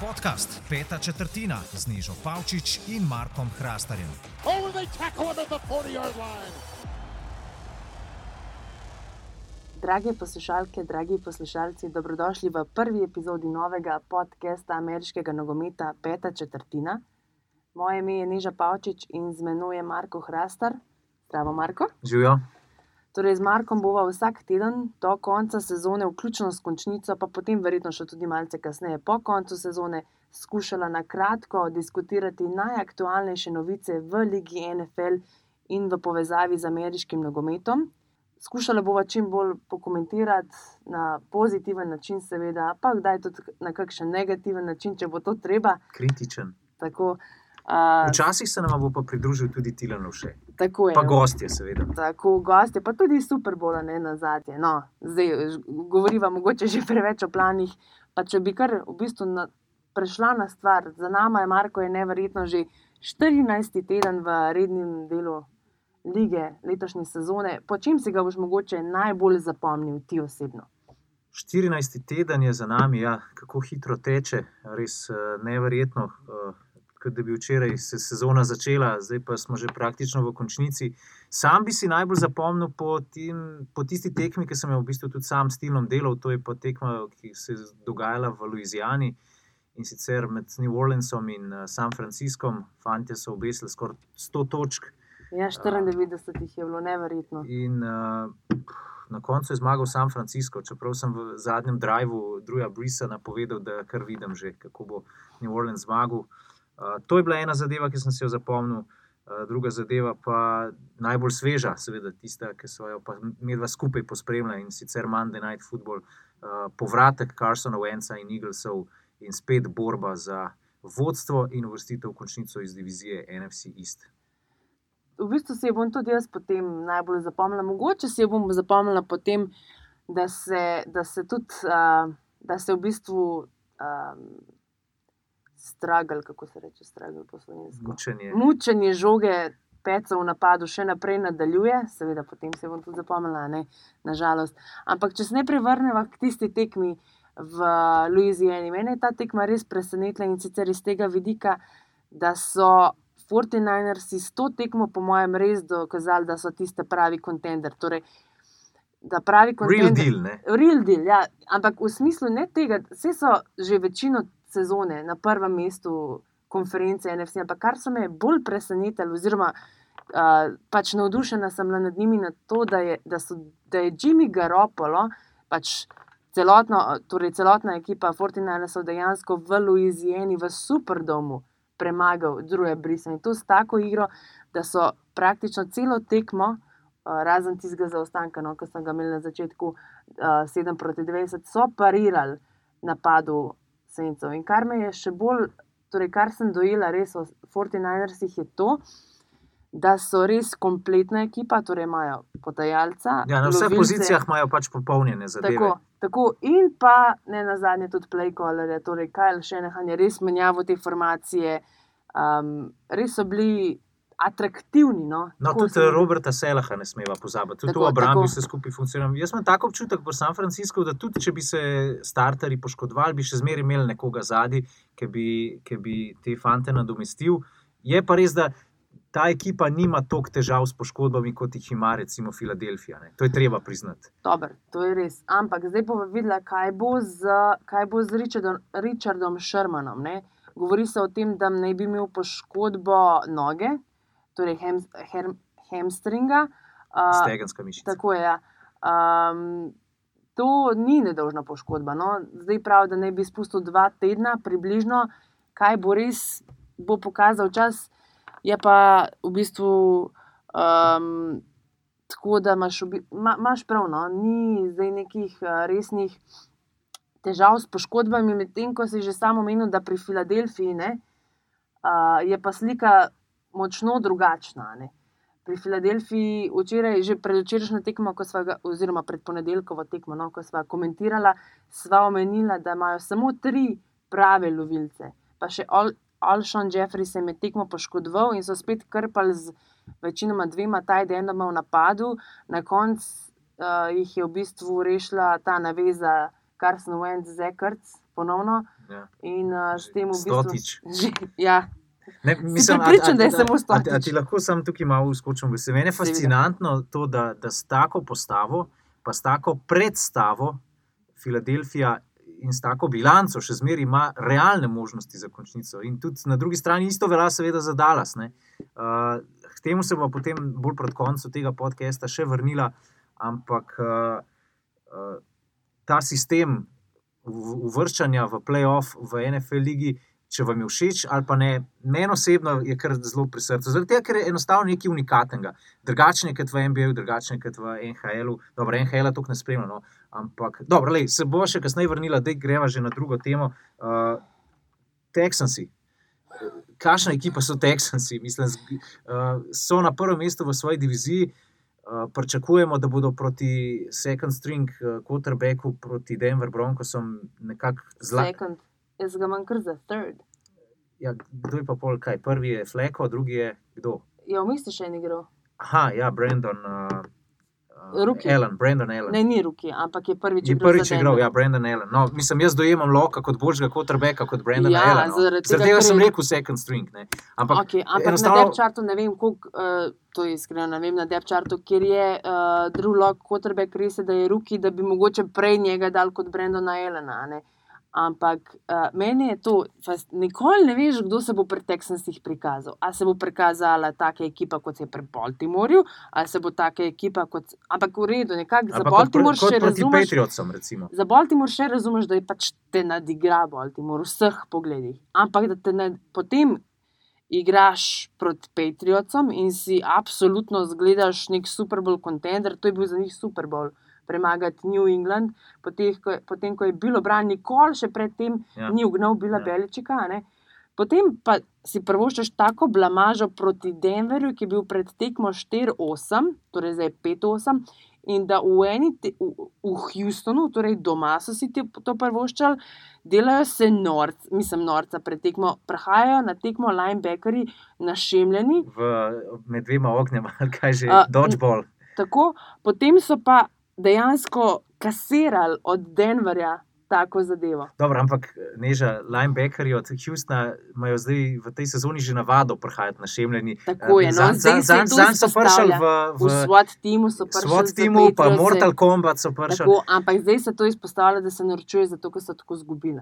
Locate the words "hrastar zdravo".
20.20-21.52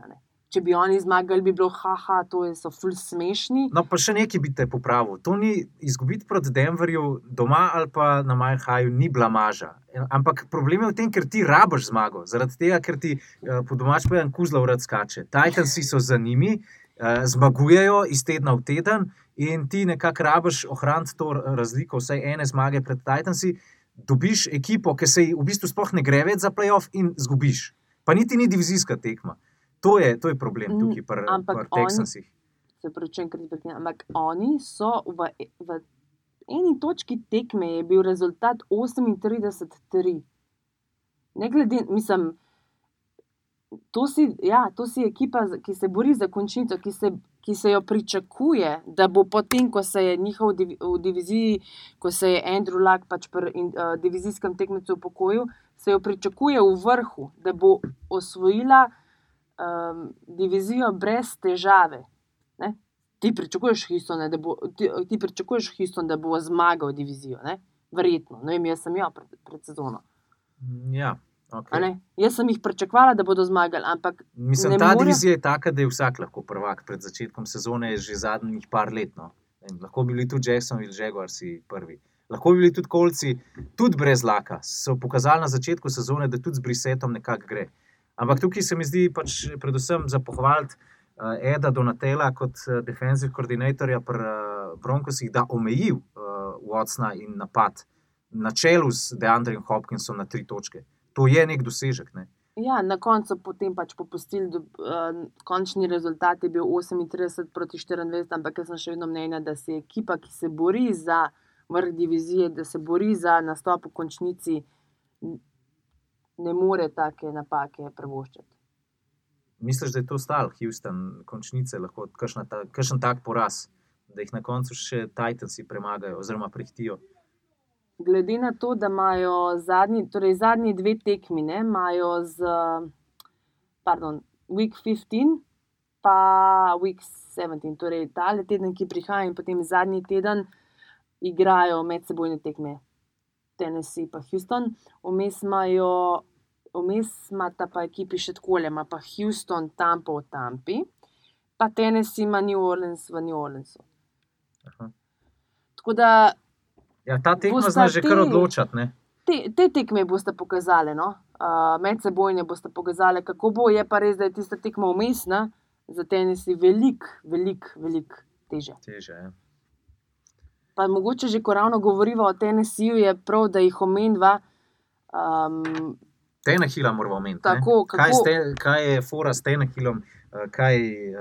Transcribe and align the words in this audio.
Če 0.52 0.60
bi 0.60 0.74
oni 0.76 0.98
zmagali, 1.00 1.40
bi 1.40 1.54
bilo 1.56 1.70
haha, 1.72 2.18
to 2.28 2.42
je 2.44 2.52
so 2.58 2.68
ful 2.68 2.92
smešni. 2.92 3.70
No, 3.72 3.86
pa 3.88 3.96
še 3.96 4.12
nekaj 4.12 4.40
bi 4.44 4.50
te 4.52 4.66
popravil. 4.68 5.16
To 5.24 5.32
ni 5.40 5.62
izgubiti 5.80 6.26
proti 6.28 6.50
Denverju 6.52 7.22
doma 7.24 7.70
ali 7.72 7.88
pa 7.88 8.08
na 8.26 8.36
Majhaju, 8.36 8.90
ni 8.92 9.08
blamaža. 9.08 9.70
Ampak 10.12 10.44
problem 10.52 10.84
je 10.84 10.90
v 10.90 10.96
tem, 10.98 11.08
ker 11.14 11.24
ti 11.24 11.40
rabiš 11.48 11.86
zmago. 11.88 12.26
Zaradi 12.28 12.58
tega, 12.60 12.82
ker 12.84 12.98
ti 13.00 13.14
eh, 13.16 13.62
po 13.64 13.78
domač 13.80 14.04
povedan 14.08 14.32
kuzla 14.32 14.60
urad 14.60 14.84
skače. 14.84 15.24
Titansi 15.32 15.84
so 15.88 16.00
za 16.00 16.18
njimi, 16.20 16.58
eh, 16.58 17.22
zmagujejo 17.32 18.02
iz 18.12 18.20
tedna 18.20 18.52
v 18.52 18.64
teden 18.68 19.06
in 19.40 19.64
ti 19.72 19.86
nekako 19.88 20.26
rabiš 20.26 20.66
ohraniti 20.68 21.16
to 21.16 21.32
razliko, 21.32 21.96
vsaj 21.96 22.20
ene 22.34 22.44
zmage 22.44 22.82
pred 22.84 23.00
Titansi. 23.00 23.54
Dobiš 23.96 24.50
ekipo, 24.52 24.92
ki 24.96 25.08
se 25.08 25.24
ji 25.24 25.32
v 25.32 25.48
bistvu 25.48 25.72
sploh 25.72 25.96
ne 25.96 26.04
gre 26.04 26.20
več 26.28 26.44
za 26.44 26.52
playoff 26.52 26.92
in 26.92 27.14
zgubiš. 27.16 27.72
Pa 28.04 28.12
niti 28.12 28.36
ni 28.36 28.48
divizijska 28.52 28.96
tekma. 29.00 29.38
To 29.82 29.98
je, 29.98 30.14
to 30.16 30.28
je 30.28 30.34
problem 30.34 30.72
Mm, 30.72 30.80
tukaj 30.80 31.02
pri 31.02 31.24
oni- 31.28 31.68
Texansih. 31.68 32.26
Se 32.80 32.90
pravi, 32.90 33.10
enkrat 33.18 33.48
prekinem. 33.48 33.76
Ampak 33.76 34.04
oni 34.14 34.58
so 34.60 35.02
v, 35.06 35.28
v 35.60 35.80
eni 36.48 36.78
točki 36.80 37.20
tekme 37.28 37.66
je 37.68 37.82
bil 37.82 38.02
rezultat 38.02 38.56
38-3. 38.70 40.22
Ne 41.34 41.48
glede, 41.48 41.84
mislim, 41.88 42.32
to 43.90 44.06
si, 44.06 44.36
ja, 44.42 44.70
to 44.70 44.86
si 44.86 45.02
ekipa, 45.02 45.46
ki 45.58 45.74
se 45.74 45.88
bori 45.88 46.14
za 46.14 46.28
končnico, 46.28 46.76
ki 46.78 46.92
se, 46.92 47.10
ki 47.40 47.54
se 47.54 47.70
jo 47.70 47.80
pričakuje, 47.80 48.82
da 48.86 49.08
bo 49.08 49.24
potem, 49.24 49.70
ko 49.70 49.82
se 49.82 50.04
je 50.04 50.16
njihov 50.16 50.52
div, 50.52 50.68
v 50.80 50.98
diviziji, 51.00 51.60
ko 51.98 52.10
se 52.10 52.30
je 52.30 52.42
Andrew 52.46 52.78
Luck 52.80 53.06
pač 53.08 53.28
pri 53.28 53.50
in, 53.54 53.66
uh, 53.68 53.96
divizijskem 53.96 54.56
tekmecu 54.56 54.92
upokojil, 54.92 55.46
se 55.76 55.90
jo 55.90 56.00
pričakuje 56.00 56.60
v 56.60 56.74
vrhu, 56.76 57.30
da 57.36 57.52
bo 57.52 57.78
osvojila 58.10 58.90
um, 59.62 60.12
divizijo 60.26 60.92
brez 60.92 61.36
težave. 61.40 62.04
Ne? 62.58 62.74
Ti 63.18 63.34
pričakuješ 63.34 63.88
Houston, 63.88 64.30
da 64.30 64.38
bo, 64.38 64.56
ti, 64.78 64.90
ti 65.08 65.18
pričakuješ 65.18 65.76
Houston, 65.76 66.06
da 66.06 66.16
bo 66.16 66.40
zmagal 66.40 66.92
divizijo, 66.92 67.38
ne? 67.44 67.60
verjetno. 67.92 68.40
Ne 68.42 68.56
vem, 68.56 68.66
jaz 68.66 68.82
sem 68.82 68.96
jo 68.96 69.10
pred, 69.14 69.28
pred 69.44 69.64
sezono. 69.64 70.02
Ja, 70.92 71.16
a 71.50 71.58
okay. 71.58 71.80
ne? 71.80 71.90
Jaz 72.16 72.38
sem 72.38 72.48
jih 72.48 72.60
pričakovala, 72.62 73.14
da 73.14 73.24
bodo 73.26 73.44
zmagali, 73.44 73.84
ampak 73.86 74.22
Mislim, 74.32 74.72
ne 74.72 74.78
ta 74.78 74.92
more- 74.92 74.98
divizija 75.04 75.32
je 75.32 75.40
taka, 75.40 75.70
da 75.70 75.82
je 75.82 75.90
vsak 75.90 76.18
lahko 76.18 76.42
prvak 76.42 76.84
pred 76.86 77.00
začetkom 77.00 77.46
sezone, 77.46 77.96
že 77.96 78.14
zadnjih 78.16 78.66
par 78.70 78.92
let. 78.92 79.16
No. 79.16 79.32
In 79.70 79.78
lahko 79.82 80.04
bi 80.04 80.14
bili 80.14 80.28
tudi 80.28 80.50
Jacksonville, 80.50 80.94
Jaguarsi 80.98 81.62
prvi. 81.68 82.00
Lahko 82.30 82.52
bi 82.52 82.62
bili 82.62 82.72
tudi 82.72 82.88
kolci, 82.88 83.34
tudi 83.76 83.96
brez 83.96 84.24
laka. 84.24 84.58
So 84.62 84.96
pokazali 84.96 85.40
na 85.40 85.48
začetku 85.48 85.90
sezone, 85.90 86.28
da 86.28 86.38
tudi 86.38 86.56
z 86.56 86.60
Brisetom 86.64 87.12
nekako 87.12 87.46
gre. 87.46 87.68
Ampak 88.22 88.40
tukaj 88.40 88.62
se 88.62 88.76
mi 88.78 88.84
zdi 88.86 89.08
pač 89.14 89.48
predvsem 89.60 90.04
za 90.06 90.20
pohvaliti 90.22 90.76
uh, 90.78 91.34
Eda 91.54 91.70
Donatela 91.74 92.28
kot 92.34 92.60
uh, 92.68 92.78
defensive 92.86 93.32
koordinatorja 93.34 93.98
pri 94.00 94.28
uh, 94.28 94.76
Broncosih, 94.82 95.32
da 95.34 95.42
omeji 95.48 95.90
uh, 95.92 96.02
Watsona 96.70 97.10
in 97.18 97.34
napad 97.40 97.82
na 98.30 98.52
čelu 98.54 98.90
z 98.90 99.18
Deandrejem 99.18 99.64
Hopkinsom 99.66 100.22
na 100.22 100.26
tri 100.26 100.46
točke. 100.46 100.84
To 101.18 101.26
je 101.26 101.46
nek 101.46 101.66
dosežek. 101.66 102.14
Ne? 102.14 102.28
ja, 102.56 102.82
na 102.82 102.98
koncu 103.00 103.36
potem 103.42 103.74
pač 103.74 103.94
popustili. 103.96 104.46
Uh, 104.52 105.26
končni 105.44 105.88
rezultat 105.90 106.44
je 106.44 106.50
bil 106.52 106.62
38 106.62 107.50
proti 107.54 107.78
24, 107.78 108.26
ampak 108.30 108.62
jaz 108.62 108.70
sem 108.70 108.80
še 108.84 108.94
vedno 108.94 109.08
mnenja, 109.10 109.40
da 109.40 109.56
se 109.56 109.80
ekipa, 109.80 110.18
ki 110.20 110.30
se 110.32 110.48
bori 110.48 110.92
za 110.94 111.26
vrh 111.72 111.90
divizije, 111.96 112.50
da 112.52 112.64
se 112.64 112.78
bori 112.78 113.14
za 113.16 113.40
nastop 113.40 113.88
v 113.88 113.94
končnici, 113.96 114.60
ne 116.42 116.54
more 116.56 116.88
take 116.94 117.30
napake 117.32 117.90
prvoščiti. 117.96 118.48
Misliš, 119.62 119.92
da 119.94 120.00
je 120.02 120.06
to 120.06 120.18
stal, 120.18 120.50
Houston, 120.58 121.22
končnice, 121.26 121.78
lahko 121.78 122.08
kakšna 122.18 122.44
ta, 122.50 122.64
kakšen 122.74 122.98
tak 123.00 123.22
poraz, 123.22 123.68
da 124.10 124.24
jih 124.24 124.32
na 124.34 124.42
koncu 124.42 124.74
še 124.74 125.04
Titansi 125.14 125.62
premagajo 125.68 126.18
oziroma 126.18 126.50
prehitijo? 126.50 126.98
Glede 128.02 128.40
na 128.42 128.50
to, 128.58 128.74
da 128.74 128.90
imajo 128.90 129.60
zadnji, 129.62 130.08
torej 130.10 130.34
zadnji 130.40 130.74
dve 130.74 130.96
tekmi, 130.98 131.44
ne, 131.46 131.60
imajo 131.62 132.10
z 132.26 132.56
pardon, 133.84 134.20
week 134.48 134.74
15, 134.82 135.38
pa 136.02 136.74
week 136.82 137.00
17, 137.36 137.76
torej 137.78 138.08
ta 138.14 138.34
teden, 138.42 138.74
ki 138.74 138.86
prihaja, 138.86 139.28
in 139.28 139.34
potem 139.34 139.62
zadnji 139.62 140.02
teden 140.08 140.46
igrajo 141.22 141.82
medsebojne 141.86 142.38
tekme. 142.42 142.80
Tennessee 143.58 144.08
pa 144.10 144.22
Houston, 144.30 144.72
vmes 145.04 145.42
imajo, 145.42 146.24
vmes 146.74 147.30
imata 147.30 147.66
pa 147.66 147.82
ekipi 147.82 148.18
še 148.18 148.32
tako, 148.32 148.58
ima 148.58 148.84
pa 148.84 148.98
Houston, 148.98 149.68
Tampa 149.70 150.12
v 150.12 150.22
Tampi, 150.24 150.78
pa 151.56 151.68
Tennessee 151.68 152.24
ima 152.24 152.40
New 152.40 152.60
Orleans 152.60 153.10
v 153.10 153.20
New 153.20 153.36
Orleansu. 153.36 153.78
Aha. 154.66 154.90
Tako 155.76 155.92
da 155.92 156.32
Ja, 157.04 157.18
ta 157.18 157.34
tekma 157.36 157.58
Bosta 157.58 157.70
zna 157.70 157.88
že 157.88 158.00
kar 158.00 158.10
ti- 158.12 158.20
odločati. 158.20 158.76
ne. 158.76 158.92
te, 159.24 159.50
te 159.50 159.68
tekme 159.68 160.04
boste 160.04 160.32
pokazali, 160.32 160.94
no? 160.94 161.08
uh, 161.34 161.80
medsebojne 161.80 162.44
boste 162.44 162.68
pokazali, 162.68 163.22
kako 163.22 163.50
bo. 163.50 163.68
Je 163.68 163.84
pa 163.84 163.98
res, 163.98 164.16
da 164.16 164.24
je 164.24 164.32
tista 164.32 164.56
tekma 164.56 164.86
umestna, 164.86 165.50
za 165.88 166.04
Tennessee 166.04 166.54
veliko, 166.56 167.06
veliko, 167.24 167.66
veliko 167.76 168.16
teže. 168.48 168.72
Teže, 168.80 169.12
ja. 169.14 169.30
Pa 170.74 170.86
mogoče 170.86 171.28
že, 171.28 171.40
ko 171.40 171.54
ravno 171.54 171.78
govoriva 171.78 172.24
o 172.24 172.32
Tennesseeju, 172.32 172.96
je 172.96 173.14
prav, 173.16 173.48
da 173.48 173.58
jih 173.58 173.80
omeniva. 173.80 174.40
Um, 175.12 175.98
Tenahila 176.44 176.92
moramo 176.92 177.16
omeniti. 177.16 177.42
Tako, 177.42 177.84
kaj, 177.86 178.12
ste, 178.12 178.54
kaj 178.58 178.92
je 178.92 179.02
fora 179.02 179.34
s 179.34 179.42
Tenahilom, 179.42 180.02
eh, 180.02 180.48
kaj 180.50 180.76
eh, 180.76 181.14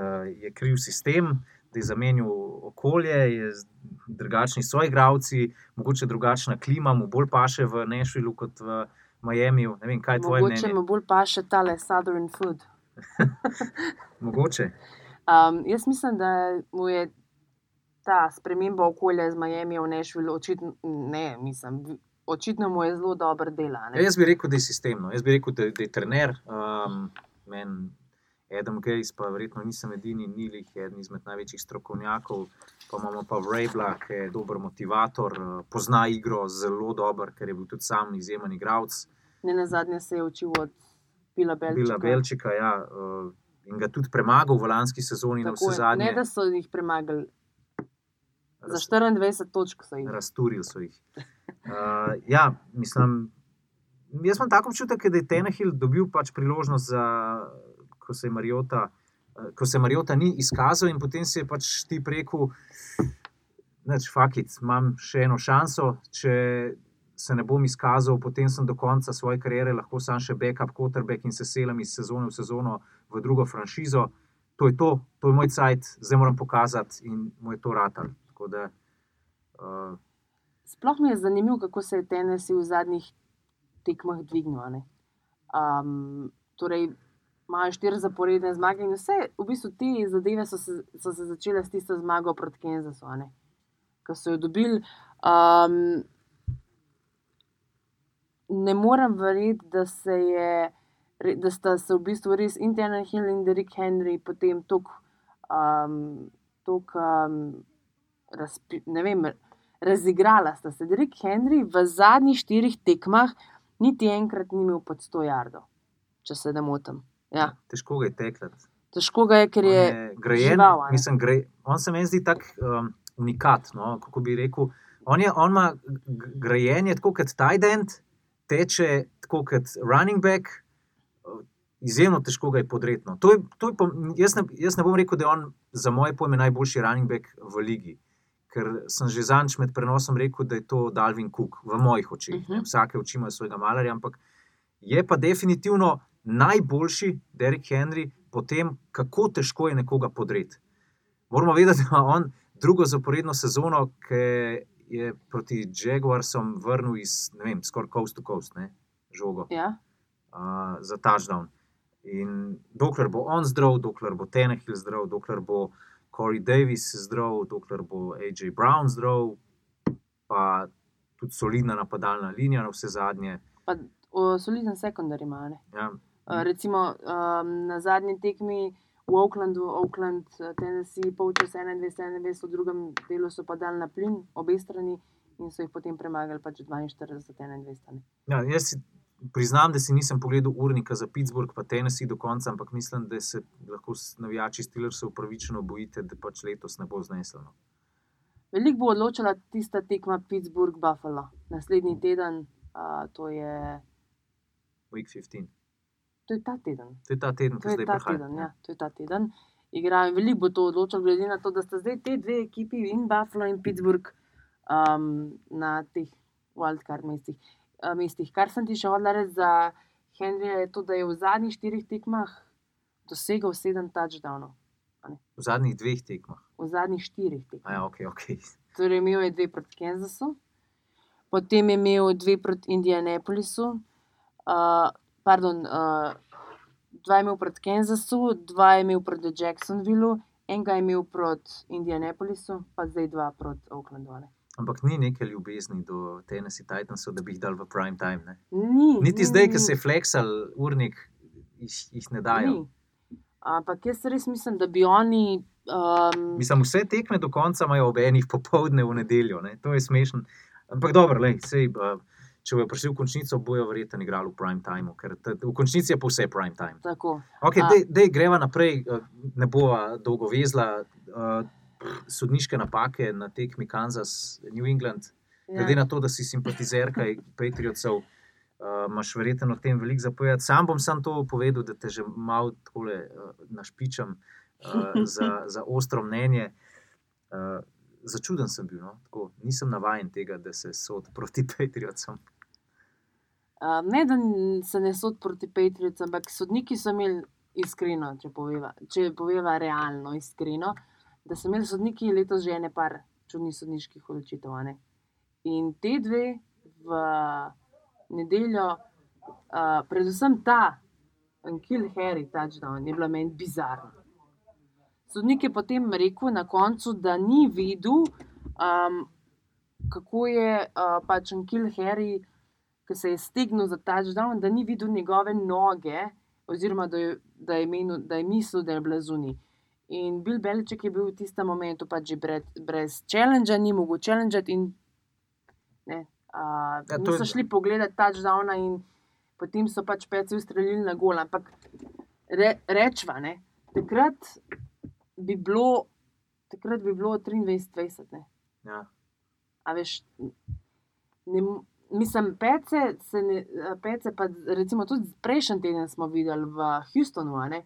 je 0.44 0.52
kriv 0.54 0.76
sistem, 0.78 1.46
da 1.74 1.80
je 1.80 1.84
zamenil 1.84 2.28
okolje, 2.64 3.36
je 3.36 3.52
drugačni 4.08 4.64
soigravci, 4.64 5.54
mogoče 5.76 6.06
drugačna 6.06 6.58
klima, 6.58 6.94
mu 6.94 7.08
bolj 7.08 7.30
paše 7.32 7.66
v 7.66 7.86
Nešvilu 7.88 8.34
kot 8.36 8.60
v 8.60 8.86
Miamiju. 9.22 9.78
Ne 9.82 9.88
vem, 9.88 10.02
kaj 10.02 10.16
je 10.16 10.22
tvoje 10.22 10.42
mogoče 10.42 10.68
mnenje. 10.68 10.74
me 10.74 10.86
bolj 10.88 11.06
paše 11.08 11.44
tale 11.50 11.78
Southern 11.80 12.30
food. 12.30 12.64
Mogoče. 14.26 14.72
Um, 15.32 15.64
jaz 15.68 15.88
mislim, 15.88 16.18
da 16.18 16.60
mu 16.72 16.90
je 16.90 17.12
ta 18.04 18.32
sprememba 18.32 18.88
okolja 18.88 19.32
z 19.32 19.36
Miami 19.36 19.80
v 19.80 19.88
Nešvilu 19.88 20.34
očitno, 20.34 20.76
ne, 20.84 21.38
mislim, 21.38 21.84
očitno 22.32 22.70
mu 22.70 22.84
je 22.84 22.96
zelo 22.98 23.16
dobro 23.16 23.52
dela. 23.52 23.90
ne. 23.90 23.98
Ja, 23.98 24.04
jaz 24.04 24.18
bi 24.18 24.26
rekel, 24.26 24.50
da 24.50 24.56
je 24.56 24.60
sistemno. 24.60 25.12
Jaz 25.12 25.24
bi 25.24 25.32
rekel, 25.32 25.54
da, 25.54 25.70
da 25.70 25.84
je 25.84 25.92
trener. 25.92 26.36
Um, 26.46 27.10
men, 27.46 27.92
Adam 28.60 28.82
Gates, 28.82 29.12
pa 29.12 29.28
verjetno 29.28 29.64
nisem 29.64 29.94
edini, 29.94 30.28
Nilih 30.28 30.68
je 30.76 30.86
eden 30.86 31.00
izmed 31.00 31.22
največjih 31.26 31.62
strokovnjakov. 31.62 32.48
Pa 32.92 32.98
imamo 33.00 33.24
pa 33.24 33.40
Vrabla, 33.40 33.94
ki 34.00 34.14
je 34.14 34.30
dober 34.30 34.58
motivator, 34.60 35.32
eh, 35.34 35.64
pozna 35.70 36.08
igro 36.08 36.48
zelo 36.48 36.94
dobro, 36.94 37.32
ker 37.38 37.48
je 37.48 37.54
bil 37.54 37.66
tudi 37.66 37.82
sam 37.82 38.16
izjemen 38.16 38.52
igralec. 38.52 39.08
Ne 39.44 39.54
na 39.54 39.66
zadnje 39.66 40.00
se 40.00 40.16
je 40.16 40.24
učil 40.24 40.52
od 40.60 40.72
Bila 41.36 41.56
Belčika. 41.56 41.76
Bila 41.76 41.98
Belčika, 41.98 42.50
ja, 42.52 42.74
eh, 42.84 43.32
in 43.66 43.78
ga 43.78 43.88
tudi 43.88 44.10
premagal 44.12 44.58
v 44.58 44.68
lanski 44.68 45.02
sezoni, 45.02 45.44
Tako 45.44 45.72
zadnje. 45.72 46.06
Ne, 46.06 46.14
da 46.14 46.26
so 46.26 46.44
jih 46.44 46.68
premagali, 46.72 47.26
za 48.62 48.76
Raz- 48.76 48.90
24 48.90 49.52
točk 49.52 49.84
so 49.84 49.96
jih. 49.96 50.10
Razturili 50.10 50.64
so 50.64 50.80
jih. 50.80 51.00
Uh, 51.66 52.18
ja, 52.28 52.54
mislim, 52.74 53.32
jaz 54.24 54.38
imam 54.38 54.50
tako 54.50 54.70
občutek, 54.70 55.08
da 55.10 55.18
je 55.18 55.28
Tenehil 55.28 55.72
dobil 55.72 56.08
pač 56.12 56.32
priložnost, 56.32 56.90
za, 56.90 57.06
ko 58.00 58.14
se 58.14 58.28
je 58.28 58.32
Mariota. 58.32 58.90
eh, 59.38 59.52
Ko 59.56 59.66
se 59.66 59.80
Mariota 59.80 60.16
ni 60.16 60.34
izkazal, 60.38 60.90
in 60.90 61.00
potem 61.00 61.26
si 61.26 61.40
je 61.40 61.48
pač 61.48 61.84
ti 61.88 62.02
rekel, 62.06 62.50
da 63.86 63.98
imam 64.62 64.96
še 64.98 65.24
eno 65.24 65.38
šanso. 65.38 65.98
Če 66.12 66.34
se 67.16 67.36
ne 67.36 67.44
bom 67.44 67.64
izkazal, 67.66 68.20
potem 68.20 68.50
sem 68.50 68.66
do 68.66 68.76
konca 68.76 69.14
svoje 69.14 69.40
kariere 69.40 69.74
lahko 69.74 70.00
sam 70.00 70.20
še 70.20 70.34
backup 70.36 70.74
quarterback 70.74 71.26
in 71.26 71.32
se 71.32 71.46
selam 71.46 71.80
iz 71.80 71.94
sezone 71.94 72.28
v 72.28 72.34
sezono 72.34 72.80
v 73.14 73.22
drugo 73.22 73.46
franšizo. 73.46 74.08
To 74.58 74.68
je 74.68 74.78
to, 74.78 75.00
to 75.20 75.30
je 75.30 75.34
moj 75.34 75.50
cajt, 75.50 75.98
zdaj 76.02 76.18
moram 76.18 76.36
pokazati 76.36 77.06
in 77.06 77.32
mu 77.40 77.52
je 77.54 77.62
to 77.62 77.74
ratal. 77.74 78.10
Tako 78.28 78.48
da, 78.48 78.70
uh, 79.60 79.98
Sploh 80.72 81.00
mi 81.00 81.10
je 81.10 81.18
zanimivo, 81.18 81.58
kako 81.60 81.82
se 81.82 81.96
je 81.96 82.06
Tennessee 82.06 82.56
v 82.56 82.64
zadnjih 82.64 83.12
tekmah 83.84 84.22
dvignil. 84.24 84.82
Um, 85.52 86.32
torej, 86.56 86.94
imajo 87.50 87.72
štiri 87.76 88.00
zaporedne 88.00 88.54
zmage 88.56 88.86
in 88.86 88.94
vse, 88.96 89.18
v 89.38 89.46
bistvu 89.48 89.74
te 89.76 89.92
zadeve 90.08 90.46
so 90.48 90.58
se, 90.58 90.78
so 90.96 91.12
se 91.12 91.26
začele 91.28 91.64
s 91.64 91.70
tisto 91.70 91.98
zmago 92.00 92.34
proti 92.34 92.60
Kansasu, 92.64 93.28
ko 94.08 94.16
so 94.16 94.32
jo 94.32 94.38
dobili. 94.38 94.80
Um, 95.28 96.04
ne 98.50 98.74
morem 98.74 99.18
verjeti, 99.20 99.68
da 99.72 99.86
se 99.86 100.12
je. 100.12 100.72
Da 101.22 101.52
sta 101.54 101.76
se 101.78 101.94
v 101.94 102.00
bistvu 102.02 102.36
res 102.36 102.56
Internet 102.58 103.12
Hill 103.12 103.28
in 103.30 103.44
Derek 103.46 103.76
Henry 103.78 104.16
potem 104.18 104.64
tako 104.64 104.96
um, 105.54 106.32
tok, 106.66 106.96
um, 106.96 107.36
razpi, 108.34 108.80
ne 108.88 109.04
vem, 109.06 109.28
razigrala 109.82 110.56
sta 110.56 110.72
se. 110.72 110.86
Derek 110.86 111.16
Henry 111.24 111.64
v 111.66 111.86
zadnjih 111.86 112.38
štirih 112.38 112.78
tekmah 112.86 113.32
niti 113.80 114.08
enkrat 114.08 114.52
ni 114.52 114.62
imel 114.62 114.80
pod 114.80 115.02
100 115.02 115.24
jardov, 115.24 115.64
če 116.24 116.36
se 116.36 116.54
ne 116.54 116.62
motim. 116.62 117.02
Ja, 117.32 117.52
težko 117.68 117.98
ga 117.98 118.06
je 118.06 118.16
tekati. 118.16 118.68
težko 118.94 119.26
ga 119.26 119.38
je, 119.38 119.50
ker 119.50 119.64
je, 119.66 119.82
grajen. 120.20 120.52
žival, 120.52 120.82
a 120.82 120.86
ne. 120.86 120.92
mislim, 120.92 121.18
gre, 121.18 121.36
on 121.64 121.80
se 121.80 121.92
meni 121.92 122.06
zdi 122.06 122.24
tak 122.24 122.44
um, 122.60 122.92
unikat. 123.18 123.72
No, 123.74 124.00
kako 124.00 124.20
bi 124.20 124.36
rekel. 124.36 124.68
On, 125.06 125.22
je, 125.22 125.32
on 125.32 125.52
ima 125.52 125.74
g- 126.06 126.32
grajenje 126.36 126.96
tako 126.96 127.14
kot 127.14 127.32
tight 127.32 127.64
end, 127.64 127.96
teče 128.48 128.90
tako 129.22 129.44
kot 129.46 129.64
running 129.82 130.22
back. 130.22 130.46
uh, 131.26 131.40
Izjemno 131.82 132.20
težko 132.20 132.52
ga 132.52 132.60
je 132.60 132.68
podretno. 132.68 133.16
To 133.18 133.32
je, 133.32 133.40
to 133.58 133.70
je, 133.70 133.76
jaz, 134.18 134.36
ne, 134.36 134.44
jaz 134.60 134.78
ne 134.78 134.84
bom 134.84 134.96
rekel, 134.96 135.18
da 135.18 135.26
je 135.26 135.30
on 135.30 135.48
za 135.72 135.90
moje 135.92 136.14
pojme 136.14 136.38
najboljši 136.38 136.82
running 136.82 137.10
back 137.10 137.32
v 137.38 137.64
ligi. 137.66 137.96
Ker 138.52 138.68
sem 138.88 139.08
že 139.08 139.22
zadnjič 139.24 139.58
med 139.58 139.74
prenosom 139.74 140.18
rekel, 140.18 140.46
da 140.46 140.56
je 140.56 140.66
to 140.68 140.90
Dalvin 140.92 141.30
Cook 141.32 141.56
v 141.64 141.78
mojih 141.80 142.12
očeh. 142.12 142.36
Uh 142.36 142.42
Mhm. 142.42 142.54
-huh. 142.54 142.64
Vsake 142.64 142.98
oči 143.00 143.18
ima 143.18 143.32
svojega 143.32 143.58
malarja, 143.58 143.92
ampak 143.92 144.20
je 144.82 145.08
pa 145.08 145.18
definitivno 145.18 146.00
najboljši 146.24 147.20
Derek 147.34 147.62
Henry 147.62 148.12
po 148.32 148.42
tem, 148.42 148.78
kako 148.92 149.30
težko 149.30 149.68
je 149.70 149.76
nekoga 149.76 150.10
podreti. 150.10 150.58
Moramo 151.30 151.54
vedeti, 151.54 151.78
da 151.92 151.98
ima 151.98 152.06
on 152.06 152.32
drugo 152.62 152.86
zaporedno 152.86 153.34
sezono, 153.34 153.92
ki 154.08 154.16
je 154.88 155.14
proti 155.30 155.68
Jaguarsom 155.86 156.56
vrnil 156.66 156.98
iz, 156.98 157.32
ne 157.34 157.44
vem, 157.44 157.64
skoraj 157.64 157.90
coast 157.94 158.16
to 158.16 158.22
coast, 158.22 158.56
ne, 158.56 158.74
žogo 159.12 159.48
Ja, 159.50 159.78
uh, 160.34 160.78
za 160.82 160.98
touchdown. 160.98 161.48
In 162.04 162.58
dokler 162.74 163.08
bo 163.10 163.20
on 163.20 163.44
zdrav, 163.46 163.78
dokler 163.80 164.14
bo 164.14 164.26
Tenehill 164.26 164.76
zdrav, 164.76 165.06
dokler 165.08 165.40
bo 165.40 165.72
Corey 166.12 166.40
Davis 166.40 166.92
zdrav, 167.06 167.46
dokler 167.50 167.82
bo 167.82 168.14
AJ 168.16 168.52
Brown 168.56 168.90
zdrav, 168.90 169.36
pa 170.28 170.68
tudi 171.20 171.34
solidna 171.34 171.76
napadalna 171.76 172.34
linija, 172.38 172.64
na 172.64 172.70
vse 172.70 172.88
zadnje. 172.88 173.40
pa 173.66 173.76
o, 174.12 174.40
soliden 174.40 174.76
sekundar 174.78 175.22
ima. 175.22 175.50
ne. 175.50 175.60
Ja, 175.74 175.92
Uh, 176.26 176.44
recimo 176.44 176.78
um, 176.78 177.68
na 177.68 177.80
zadnji 177.80 178.20
tekmi 178.22 178.76
v 179.08 179.14
Oaklandu, 179.14 179.66
Oakland, 179.66 180.26
Tennessee, 180.60 181.12
polčas 181.18 181.50
21-21, 181.50 182.46
v 182.46 182.52
drugem 182.52 182.94
delu 183.10 183.30
so 183.30 183.44
pa 183.44 183.56
dali 183.56 183.80
na 183.80 183.88
plin, 183.88 184.22
obe 184.34 184.60
strani 184.60 184.96
in 185.40 185.52
so 185.52 185.64
jih 185.64 185.72
potem 185.74 185.98
premagali 185.98 186.40
pač 186.40 186.62
42-21. 186.62 188.00
Ja, 188.28 188.44
jaz 188.44 188.70
si 188.70 188.78
priznam, 189.34 189.72
da 189.72 189.80
si 189.80 189.94
nisem 189.94 190.20
pogledal 190.20 190.54
urnika 190.56 190.96
za 190.96 191.08
Pittsburgh, 191.08 191.54
pa 191.56 191.64
Tennessee 191.64 192.08
do 192.08 192.18
konca, 192.18 192.50
ampak 192.50 192.72
mislim, 192.72 193.08
da 193.08 193.20
se 193.20 193.42
lahko 193.70 193.94
navijači 194.18 194.64
Steelersov 194.64 195.10
upravičeno 195.10 195.62
bojite, 195.62 196.02
da 196.02 196.16
pač 196.22 196.44
letos 196.44 196.78
ne 196.78 196.86
bo 196.86 197.04
zneslo. 197.04 197.42
no. 197.42 197.54
Veliko 198.52 198.78
bo 198.78 198.92
odločila 198.92 199.36
tista 199.52 199.82
tekma 199.82 200.20
Pittsburgh-Buffalo. 200.30 201.28
Naslednji 201.50 202.00
teden, 202.02 202.40
uh, 202.76 203.08
to, 203.14 203.30
je, 203.30 203.82
Week 204.92 205.08
15. 205.08 205.48
to 206.26 206.34
je 206.34 206.44
ta 206.44 206.58
teden. 206.58 206.98
To 207.08 207.14
je 207.14 207.20
ta 207.20 207.32
teden, 207.34 207.60
ki 207.60 207.70
zdaj 207.70 207.86
prihaja. 207.86 208.18
teden, 208.18 208.38
ja, 208.38 208.54
to 208.62 208.72
je 208.72 208.78
ta 208.78 208.90
teden. 208.90 209.32
Igrajo, 209.72 210.16
veliko 210.16 210.40
bo 210.40 210.50
to 210.50 210.66
odločilo, 210.66 211.02
glede 211.02 211.28
na 211.28 211.38
to, 211.40 211.52
da 211.52 211.62
sta 211.62 211.80
zdaj 211.80 212.02
te 212.04 212.18
dve 212.18 212.42
ekipi, 212.44 212.84
in 212.92 213.08
Buffalo 213.08 213.48
in 213.48 213.62
Pittsburgh, 213.64 214.12
um, 214.68 215.32
na 215.50 215.84
teh 215.94 216.12
wildcard 216.56 217.08
mestih. 217.08 217.40
Uh, 217.82 217.96
mestih. 217.98 218.30
Kar 218.30 218.52
sem 218.54 218.66
ti 218.70 218.76
še 218.78 218.92
hodila 218.94 219.16
reči 219.18 219.34
za 219.40 219.72
Henryja, 220.20 220.60
je 220.62 220.68
to, 220.70 220.84
da 220.86 220.94
je 220.94 221.06
v 221.10 221.16
zadnjih 221.18 221.54
štirih 221.56 221.86
tekmah 221.90 222.30
dosegel 223.10 223.54
sedem 223.58 223.90
touchdownov. 223.90 224.54
V 225.10 225.42
zadnjih 225.42 225.76
dveh 225.76 226.02
tekmah. 226.06 226.40
V 226.62 226.68
zadnjih 226.70 227.02
štirih 227.02 227.44
tekmah. 227.50 227.74
Ja, 227.74 227.82
okay, 227.86 228.06
okay. 228.06 228.38
Torej, 228.78 229.02
imel 229.02 229.26
je 229.26 229.32
dve 229.32 229.48
proti 229.52 229.76
Kansasu, 229.76 230.36
potem 231.34 231.70
je 231.70 231.76
imel 231.76 232.14
dve 232.14 232.38
proti 232.38 232.72
Indianapolisu, 232.72 233.82
uh, 234.46 234.90
pardon, 235.26 235.66
uh, 235.66 236.14
dva 237.02 237.18
je 237.18 237.26
imel 237.26 237.38
proti 237.38 237.62
Kansasu, 237.66 238.22
dva 238.54 238.76
je 238.78 238.86
imel 238.86 239.02
proti 239.02 239.34
Jacksonvillu, 239.34 240.20
enega 240.48 240.78
je 240.78 240.86
imel 240.86 241.04
proti 241.04 241.66
Indianapolisu, 241.74 242.62
pa 242.76 242.86
zdaj 242.88 243.10
dva 243.10 243.32
proti 243.34 243.66
Oaklandu. 243.74 244.22
ne. 244.22 244.30
Ampak 244.58 244.84
ni 244.84 244.98
neke 244.98 245.26
ljubezni 245.26 245.84
do 245.84 246.22
Tennessee 246.28 246.66
Titansov, 246.66 247.14
da 247.16 247.24
bi 247.24 247.32
jih 247.32 247.40
dal 247.40 247.56
v 247.56 247.66
prime 247.66 247.98
time. 247.98 248.20
Ne? 248.26 248.36
Ni, 248.52 249.00
Niti 249.02 249.22
ni, 249.22 249.26
zdaj, 249.26 249.48
ni. 249.48 249.52
ki 249.52 249.60
se 249.60 249.72
je 249.74 249.78
fleksal 249.80 250.28
urnik, 250.56 250.98
jih, 251.58 251.78
jih 251.92 252.12
ne 252.12 252.22
dajo. 252.22 252.52
Ni. 252.52 253.18
Ampak 253.42 253.86
jaz 253.86 254.04
res 254.06 254.28
mislim, 254.28 254.58
da 254.58 254.68
bi 254.68 254.84
oni. 254.84 255.40
Um, 255.66 256.38
Mislim, 256.38 256.62
vse 256.62 256.84
tekme 256.86 257.18
do 257.18 257.30
konca 257.30 257.66
imajo 257.66 257.88
ob 257.88 257.98
enih 257.98 258.26
popovdne 258.30 258.84
v 258.84 258.94
nedeljo, 258.94 259.42
ne? 259.42 259.56
to 259.62 259.74
je 259.74 259.82
smešno. 259.82 260.24
Ampak 260.72 260.92
dobro, 260.94 261.22
lej, 261.22 261.40
sej, 261.46 261.68
uh, 261.70 262.00
če 262.44 262.56
bojo 262.58 262.68
prišli 262.68 262.90
v 262.90 262.96
končnico, 262.96 263.38
bojo 263.40 263.68
verjetno 263.70 264.02
igrali 264.02 264.32
v 264.32 264.36
prime 264.36 264.62
timeu, 264.66 264.96
ker 264.98 265.16
v 265.16 265.54
končnici 265.54 265.94
je 265.94 266.00
pa 266.02 266.10
vse 266.10 266.28
prime 266.28 266.56
time. 266.58 266.80
tako. 266.82 267.22
Okay, 267.42 267.62
A- 267.62 267.70
dej, 267.70 267.86
dej, 267.90 268.10
greva 268.10 268.40
naprej, 268.42 268.82
eh, 268.82 269.04
ne 269.36 269.48
bova 269.48 269.98
dolgo 269.98 270.28
vezla. 270.28 270.82
eh, 270.82 271.44
Sodniške 272.08 272.58
napake 272.58 273.14
na 273.14 273.30
tekmi 273.30 273.68
Kansas, 273.68 274.42
New 274.52 274.66
England, 274.66 275.12
glede 275.48 275.74
Ja. 275.74 275.84
na 275.84 275.86
to, 275.86 276.00
da 276.00 276.10
si 276.10 276.24
simpatizerka 276.24 277.06
Patriotov, 277.38 277.98
uh, 277.98 278.86
imaš 278.88 279.16
verjetno 279.16 279.54
o 279.54 279.60
tem 279.60 279.80
veliko 279.80 280.02
zapovedati. 280.02 280.44
Sam 280.44 280.66
bom 280.66 280.80
sam 280.80 281.04
to 281.04 281.26
povedal, 281.30 281.64
da 281.64 281.74
te 281.74 281.90
že 281.90 282.04
malo 282.16 282.52
tole 282.74 283.08
uh, 283.10 283.32
našpičam 283.50 284.10
uh, 284.16 285.04
za, 285.04 285.44
za 285.48 285.64
ostro 285.68 286.04
mnenje. 286.04 286.54
Uh, 287.32 287.64
začuden 288.04 288.48
sem 288.48 288.68
bil, 288.68 288.80
no? 288.82 289.00
Tako, 289.04 289.32
nisem 289.44 289.70
navaden 289.70 290.10
tega, 290.10 290.38
da 290.38 290.54
se 290.54 290.74
sod 290.74 291.10
proti 291.14 291.46
Patriotom. 291.48 292.20
Um, 293.62 293.88
ne, 293.94 294.06
da 294.06 294.16
se 294.66 294.80
ne 294.80 294.94
sod 294.94 295.20
proti 295.22 295.48
Patriotom, 295.48 296.08
ampak 296.08 296.32
sodniki 296.32 296.78
so 296.78 296.90
imeli 296.90 297.22
iskreno, 297.54 298.16
če 298.22 298.30
poveva, 298.34 298.72
če 298.90 299.12
poveva 299.18 299.58
realno, 299.62 300.16
iskreno, 300.18 300.74
da 301.26 301.36
so 301.36 301.48
imeli 301.48 301.66
sodniki 301.66 302.12
letos 302.14 302.44
že 302.44 302.52
ene 302.52 302.70
par 302.70 303.02
čudnih 303.28 303.56
sodniških 303.56 304.10
odločitev. 304.10 304.52
ne. 304.64 304.78
In 305.44 305.74
te 305.74 306.00
dve 306.00 306.40
v 306.84 307.02
nedeljo, 308.10 308.68
uh, 308.68 309.82
predvsem 309.90 310.42
ta 310.44 310.78
Kill 311.68 311.90
Harry 311.96 312.30
touchdown, 312.30 312.88
je 312.88 312.94
bila 312.94 313.08
meni 313.08 313.32
bizarna. 313.34 313.92
Sodnik 315.08 315.44
je 315.44 315.54
potem 315.54 315.94
rekel 315.94 316.32
na 316.32 316.48
koncu, 316.48 316.94
da 316.94 317.18
ni 317.18 317.48
videl, 317.48 318.06
um, 318.62 319.08
kako 319.90 320.28
je 320.28 320.68
uh, 320.68 321.00
pač 321.08 321.34
Kill 321.50 321.72
Harry 321.78 322.22
ki 322.92 322.96
se 322.96 323.10
je 323.10 323.18
stegnil 323.18 323.68
za 323.68 323.78
touchdown, 323.78 324.40
da 324.40 324.50
ni 324.50 324.64
videl 324.64 324.90
njegove 324.92 325.34
noge, 325.34 326.10
oziroma 326.48 326.88
da 326.88 326.98
je, 326.98 327.18
da 327.36 327.54
je, 327.54 327.66
menil, 327.66 327.98
da 327.98 328.16
je 328.16 328.24
mislil, 328.24 328.64
da 328.64 328.74
je 328.74 328.82
bila 328.82 329.02
zunaj. 329.02 329.36
In 329.92 330.22
Bill 330.24 330.40
Beliček 330.40 330.84
je 330.84 330.92
bil 330.92 331.10
v 331.10 331.16
tistem 331.20 331.48
momentu 331.48 331.84
pač 331.84 332.14
že 332.14 332.16
brez, 332.16 332.44
brez 332.56 333.04
challenge, 333.12 333.52
ni 333.60 333.74
mogel 333.76 334.00
challenge. 334.00 334.40
In, 334.48 334.72
ne, 335.86 336.08
a, 336.32 336.44
Ja, 336.88 336.98
to 337.04 337.12
so 337.20 337.28
šli 337.28 337.44
pogledat 337.44 337.92
touchdowna 338.00 338.56
in 338.56 338.80
potem 339.36 339.68
so 339.68 339.84
pač 339.84 340.08
peci 340.08 340.38
ustrelili 340.40 340.80
na 340.80 340.96
gol. 340.96 341.20
Ampak 341.20 341.52
re, 342.32 342.62
rečva, 342.72 343.20
ne, 343.20 343.42
takrat 343.76 344.16
bi 345.20 345.36
bilo, 345.36 345.88
takrat 346.48 346.80
bi 346.80 346.96
bilo 346.96 347.18
23-20. 347.20 348.08
ne. 348.16 348.24
Ja. 348.64 348.86
A 349.68 349.76
veš, 349.76 350.00
ne, 351.28 351.44
mislim, 351.92 352.32
pece, 352.40 352.96
se 353.12 353.22
ne, 353.28 353.44
pece 353.84 354.16
pa 354.16 354.32
recimo 354.56 354.88
tudi 354.88 355.12
prejšnji 355.20 355.60
teden 355.68 355.92
smo 355.92 356.08
videli 356.08 356.48
v 356.48 356.72
Houstonu. 356.94 357.44
ne. 357.52 357.66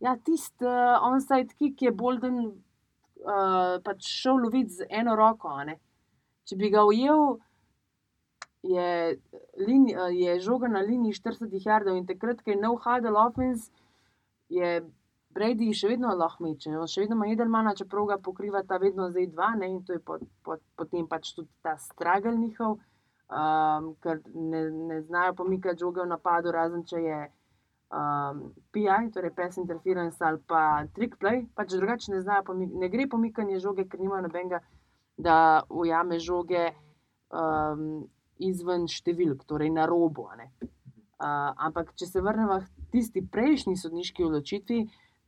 Ja, 0.00 0.16
tisti 0.16 0.64
uh, 0.64 0.96
onside 1.04 1.54
kick 1.58 1.82
je 1.82 1.92
Bolden 1.92 2.38
uh, 2.40 3.76
pač 3.84 4.06
šel 4.08 4.40
loviti 4.46 4.80
z 4.80 4.86
eno 4.88 5.16
roko. 5.16 5.52
Če 6.48 6.56
bi 6.56 6.70
ga 6.72 6.86
ujel, 6.88 7.36
je, 8.64 8.86
lini, 9.60 9.92
uh, 9.92 10.08
je 10.08 10.38
žoga 10.40 10.70
na 10.72 10.80
liniji 10.80 11.18
40 11.20 11.52
jardov 11.66 11.98
in 12.00 12.08
takrat, 12.08 12.40
ko 12.40 12.54
je 12.54 12.56
no 12.60 12.72
huddle 12.80 13.20
offense, 13.20 13.68
je 14.48 14.80
Brady 15.36 15.68
še 15.76 15.92
vedno 15.92 16.14
lahko 16.16 16.46
meče. 16.46 16.72
On 16.80 16.88
še 16.90 17.04
vedno 17.04 17.18
ima 17.20 17.28
Edelmana, 17.30 17.76
čeprav 17.78 18.08
ga 18.08 18.16
pokriva 18.18 18.64
ta 18.66 18.80
vedno 18.82 19.10
zdaj 19.12 19.28
dva, 19.34 19.52
ne, 19.60 19.68
in 19.76 19.82
to 19.84 19.94
je 19.94 20.00
po, 20.02 20.16
po, 20.42 20.56
potem 20.80 21.04
pač 21.06 21.34
tudi 21.36 21.52
ta 21.62 21.76
stragel 21.78 22.40
njihov, 22.40 22.80
um, 23.28 23.92
ker 24.02 24.24
ne, 24.32 24.64
ne 24.88 24.98
znajo 25.04 25.36
pomikati 25.44 25.84
žoge 25.84 26.02
v 26.02 26.10
napadu, 26.10 26.56
razen 26.56 26.82
če 26.88 27.04
je 27.04 27.20
um, 27.90 28.54
PI, 28.70 29.10
torej 29.14 29.34
pass 29.36 29.58
interference 29.58 30.24
ali 30.24 30.38
pa 30.46 30.86
trick 30.94 31.18
play, 31.18 31.46
pač 31.54 31.74
drugače 31.74 32.14
ne 32.14 32.22
znajo 32.22 32.54
ne 32.54 32.88
gre 32.88 33.08
pomikanje 33.08 33.60
žoge, 33.60 33.86
ker 33.88 34.00
nimajo 34.00 34.28
nobenega, 34.28 34.62
da 35.18 35.62
ujame 35.68 36.18
žoge 36.18 36.70
um, 37.30 38.06
izven 38.40 38.88
številk, 38.88 39.44
torej 39.44 39.70
na 39.74 39.86
robu. 39.90 40.28
Uh, 40.30 41.52
ampak, 41.60 41.92
če 41.98 42.08
se 42.08 42.22
vrnemo 42.24 42.60
k 42.64 42.90
tisti 42.94 43.22
prejšnji 43.22 43.76
sodniški 43.76 44.24
odločitvi, 44.24 44.80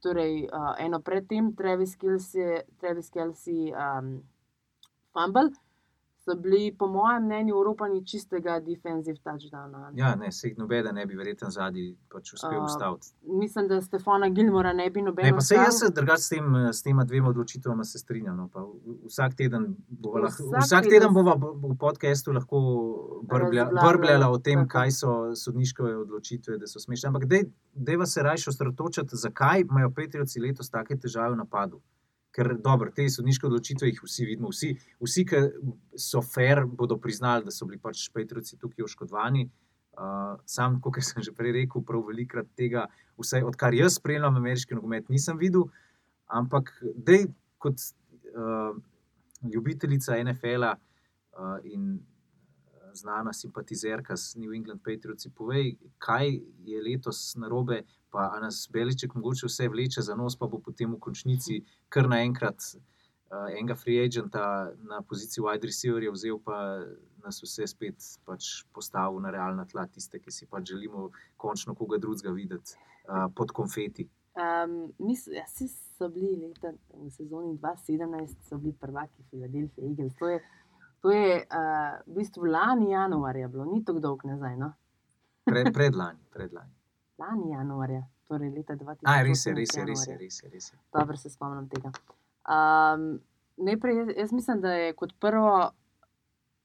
torej 0.02 0.46
uh, 0.48 0.72
eno 0.82 1.02
predtem, 1.04 1.52
Travis 1.58 1.94
Kelsey, 2.00 2.62
Travis 2.80 3.12
Kelsey 3.12 3.70
um, 3.70 4.22
Fumble, 5.12 5.52
so 6.24 6.34
bili, 6.36 6.72
po 6.72 6.86
mojem 6.88 7.24
mnenju, 7.24 7.52
Evropani 7.52 8.06
čistega 8.06 8.60
defensive 8.60 9.16
touchdowna. 9.18 9.78
ne. 9.82 9.92
Ja, 9.94 10.14
ne, 10.14 10.32
se 10.32 10.48
jih 10.48 10.58
nobeden 10.58 10.94
ne 10.94 11.06
bi 11.06 11.14
verjetno 11.14 11.50
zadnji 11.50 11.96
pač 12.08 12.32
uspel 12.32 12.60
A, 12.60 12.64
ustaviti. 12.64 13.06
Mislim, 13.24 13.68
da 13.68 13.80
Stefana 13.80 14.28
Gilmora 14.28 14.72
ne 14.72 14.90
bi 14.90 15.02
noben. 15.02 15.24
Ne, 15.24 15.32
pa 15.32 15.40
se 15.40 15.54
jaz 15.54 15.80
drugače 15.90 16.18
s, 16.18 16.28
tem, 16.28 16.44
s 16.68 16.82
tema 16.82 17.04
dvema 17.04 17.28
odločitvama 17.28 17.84
se 17.84 17.98
strinjam. 17.98 18.36
No, 18.36 18.48
pa 18.48 18.62
vsak 19.06 19.34
teden 19.34 19.66
bova 19.88 20.20
lahko, 20.20 20.42
Vsak 20.44 20.60
vsak 20.60 20.82
teden 20.82 21.00
teden 21.00 21.14
bova 21.14 21.34
v 21.64 21.76
podkastu 21.76 22.32
lahko 22.32 22.58
brblja- 23.24 23.68
brbljala 23.82 24.28
o 24.28 24.38
tem, 24.38 24.58
tako. 24.58 24.68
kaj 24.70 24.90
so 24.92 25.10
sodniške 25.36 25.82
odločitve, 25.82 26.58
da 26.58 26.66
so 26.66 26.78
smešne. 26.78 27.08
Ampak 27.08 27.24
dej- 27.24 27.50
dejva 27.74 28.06
se 28.06 28.22
raje 28.22 28.44
osredotočiti, 28.48 29.16
zakaj 29.16 29.60
imajo 29.62 29.90
Petrijoci 29.90 30.40
letos 30.40 30.70
take 30.70 30.96
težave 30.96 31.32
v 31.32 31.36
napadu. 31.36 31.80
Ker 32.32 32.54
dobro, 32.64 32.90
te 32.96 33.04
sodniške 33.12 33.46
odločitve 33.46 33.90
jih 33.90 33.98
vsi 34.06 34.24
vidimo, 34.24 34.52
vsi, 34.52 34.70
vsi 35.04 35.24
ki 35.28 35.40
so 36.00 36.22
fair, 36.24 36.62
bodo 36.64 36.96
priznali, 37.00 37.44
da 37.44 37.52
so 37.52 37.68
bili 37.68 37.80
pač 37.80 38.06
Petrijoci 38.14 38.56
tukaj 38.60 38.86
oškodovani. 38.86 39.48
Uh, 39.92 40.38
sam, 40.48 40.78
kot 40.80 40.96
sem 41.04 41.20
že 41.20 41.34
prej 41.36 41.52
rekel, 41.58 41.84
prav 41.84 42.06
velikrat 42.08 42.48
tega, 42.56 42.86
vsaj 43.20 43.44
odkar 43.44 43.76
jaz 43.76 43.98
spremljam 43.98 44.38
ameriški 44.40 44.78
nogomet, 44.78 45.10
nisem 45.12 45.36
videl. 45.36 45.66
Ampak, 46.32 46.72
dej, 46.96 47.26
kot 47.60 47.84
uh, 48.32 48.72
ljubiteljica 49.44 50.16
NFL-a 50.24 50.72
uh, 50.72 51.58
in 51.68 51.90
uh, 51.98 52.11
znana 52.94 53.32
simpatizerka 53.32 54.16
s 54.16 54.36
New 54.36 54.52
England 54.54 54.80
Patriots, 54.84 55.28
povej, 55.36 55.76
kaj 55.98 56.40
je 56.64 56.82
letos 56.82 57.34
narobe, 57.36 57.82
pa 58.10 58.28
nas 58.40 58.68
Beliček 58.72 59.14
mogoče 59.14 59.46
vse 59.46 59.68
vleče 59.68 60.02
za 60.02 60.14
nos, 60.14 60.36
pa 60.36 60.46
bo 60.46 60.60
potem 60.60 60.92
v 60.92 61.00
končnici 61.00 61.62
kar 61.88 62.08
naenkrat 62.08 62.60
uh, 62.76 63.48
enega 63.50 63.74
free 63.74 64.04
agenta 64.04 64.72
na 64.84 65.02
poziciji 65.02 65.44
wide 65.44 65.70
receiverja 65.70 66.12
vzel, 66.12 66.40
pa 66.44 66.58
nas 67.24 67.40
vse 67.42 67.66
spet 67.70 68.08
pač 68.26 68.64
postavil 68.74 69.20
na 69.22 69.30
realna 69.30 69.64
tla, 69.64 69.86
tiste, 69.86 70.20
ki 70.20 70.30
si 70.30 70.46
pač 70.46 70.74
želimo 70.74 71.10
končno 71.36 71.74
koga 71.74 71.98
drugega 71.98 72.34
videti 72.36 72.76
uh, 72.76 73.30
pod 73.34 73.54
konfeti. 73.56 74.08
Um, 74.32 74.92
mis, 74.98 75.26
ja, 75.28 75.44
so 76.02 76.08
bili 76.08 76.36
leta, 76.40 76.72
v 76.96 77.10
sezoni 77.12 77.58
2017, 77.60 78.48
so 78.48 78.56
bili 78.58 78.72
prvaki 78.80 79.22
Philadelphia 79.30 79.84
Eagles. 79.84 80.14
To 80.18 80.28
je, 80.28 80.38
to 81.02 81.10
je 81.10 81.42
uh, 81.42 81.98
v 82.06 82.14
bistvu 82.16 82.46
lani 82.46 82.92
januarja, 82.92 83.48
bilo 83.48 83.64
ni 83.64 83.82
tako 83.84 84.00
dolgo 84.00 84.28
nazaj. 84.28 84.56
No? 84.56 84.72
Pre, 85.50 85.64
predlani, 85.74 86.22
predlani. 86.30 86.70
Lani 87.18 87.50
januarja, 87.50 88.02
torej 88.30 88.50
leta 88.54 88.76
2018. 88.78 89.10
A, 89.10 89.22
res 89.26 89.46
je, 89.46 89.54
res 89.54 89.74
je, 89.76 89.84
res 89.84 90.06
je. 90.06 90.16
Res 90.18 90.42
je, 90.42 90.50
res 90.50 90.72
je. 90.72 90.78
Dobro 90.94 91.16
se 91.18 91.30
spomnim 91.30 91.66
tega. 91.68 91.90
Um, 92.46 93.18
najprej, 93.56 93.96
jaz, 93.96 94.12
jaz 94.16 94.32
mislim, 94.32 94.60
da 94.62 94.72
je 94.72 94.92
kot 94.98 95.12
prvo 95.20 95.70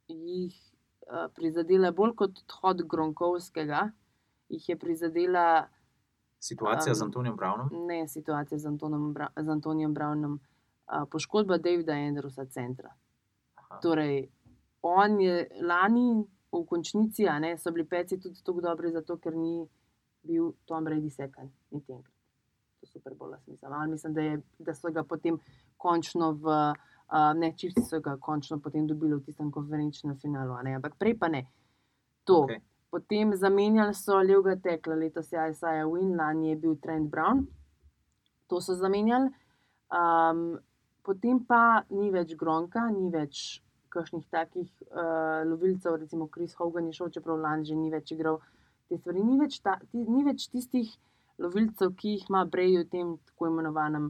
jih 0.07 0.53
uh, 0.53 1.25
prizadela 1.35 1.91
bolj 1.91 2.13
kot 2.21 2.43
odhod 2.45 2.85
Gronkovskega, 2.89 3.89
jih 4.49 4.69
je 4.69 4.77
prizadela 4.79 5.67
Situacija 6.39 6.93
z 6.93 7.01
Um, 7.01 7.07
Antonijem 7.07 7.37
Brownom. 7.37 7.87
ne 7.87 8.07
situacija 8.07 8.59
z, 8.59 8.67
Antonom 8.67 9.13
Bra 9.13 9.27
z 9.35 9.49
Antonijem 9.49 9.95
Brownom, 9.95 10.37
uh, 10.37 11.09
poškodba 11.11 11.57
Davida 11.57 11.97
Andrewsa 11.97 12.45
centra. 12.49 12.93
Aha. 13.69 13.79
Torej, 13.81 14.29
on 14.81 15.19
je 15.21 15.47
lani 15.61 16.23
v 16.51 16.65
končnici, 16.65 17.27
a 17.27 17.39
ne, 17.39 17.57
so 17.57 17.71
bili 17.71 17.87
peci 17.87 18.19
tudi 18.19 18.43
tako 18.43 18.61
dobri, 18.61 18.91
zato 18.91 19.17
ker 19.17 19.35
ni 19.35 19.65
bil 20.27 20.53
Tom 20.65 20.85
Brady 20.85 21.09
sekan, 21.09 21.49
niti 21.71 21.91
enkrat. 21.93 22.13
To 22.79 22.85
je 22.85 22.91
super 22.91 23.13
bolj, 23.15 23.35
mislim. 23.47 23.73
Ali 23.73 23.91
mislim, 23.91 24.13
da, 24.13 24.21
je, 24.21 24.41
da 24.59 24.73
so 24.73 24.91
ga 24.91 25.03
potem 25.03 25.39
končno 25.77 26.31
v, 26.31 26.55
uh, 27.11 27.33
ne, 27.35 27.53
čivci 27.57 27.83
so 27.89 27.99
ga 27.99 28.17
končno 28.21 28.59
potem 28.59 28.87
dobili 28.87 29.15
v 29.15 29.23
tistem 29.25 29.51
konferenčnem 29.51 30.17
finalu, 30.17 30.55
ampak 30.75 30.95
prej 30.99 31.17
pa 31.19 31.27
ne. 31.27 31.45
To. 32.23 32.43
Okej. 32.43 32.61
Potem 32.89 33.35
zamenjali 33.35 33.93
so 33.93 34.15
levega 34.23 34.55
tekla, 34.63 34.95
letos 34.95 35.31
je 35.31 35.49
Isaiah 35.49 35.85
Win, 35.85 36.15
lani 36.15 36.49
je 36.49 36.55
bil 36.55 36.77
Trent 36.79 37.09
Brown, 37.11 37.43
to 38.47 38.61
so 38.61 38.75
zamenjali. 38.75 39.27
Um, 39.91 40.59
potem 41.07 41.39
pa 41.47 41.61
ni 41.89 42.11
več 42.11 42.35
Gronka, 42.35 42.83
ni 42.91 43.07
več 43.13 43.61
kakšnih 43.95 44.25
takih 44.29 44.67
uh, 44.91 45.47
lovilcev, 45.47 45.95
recimo 45.97 46.27
Chris 46.27 46.53
Hogan 46.59 46.89
je 46.89 46.97
šel, 46.99 47.09
čeprav 47.09 47.39
lani 47.39 47.65
že 47.65 47.75
ni 47.75 47.89
več 47.89 48.11
igral 48.11 48.41
te 48.89 48.97
stvari. 48.97 49.23
Ni 49.23 49.39
več, 49.39 49.61
ta, 49.63 49.77
ti, 49.87 50.03
ni 50.03 50.23
več 50.23 50.49
tistih 50.51 50.91
lovilcev, 51.37 51.93
ki 51.95 52.17
jih 52.17 52.25
ima 52.27 52.43
Brady 52.45 52.81
v 52.81 52.87
tem 52.87 53.15
tako 53.25 53.47
imenovanem 53.47 54.09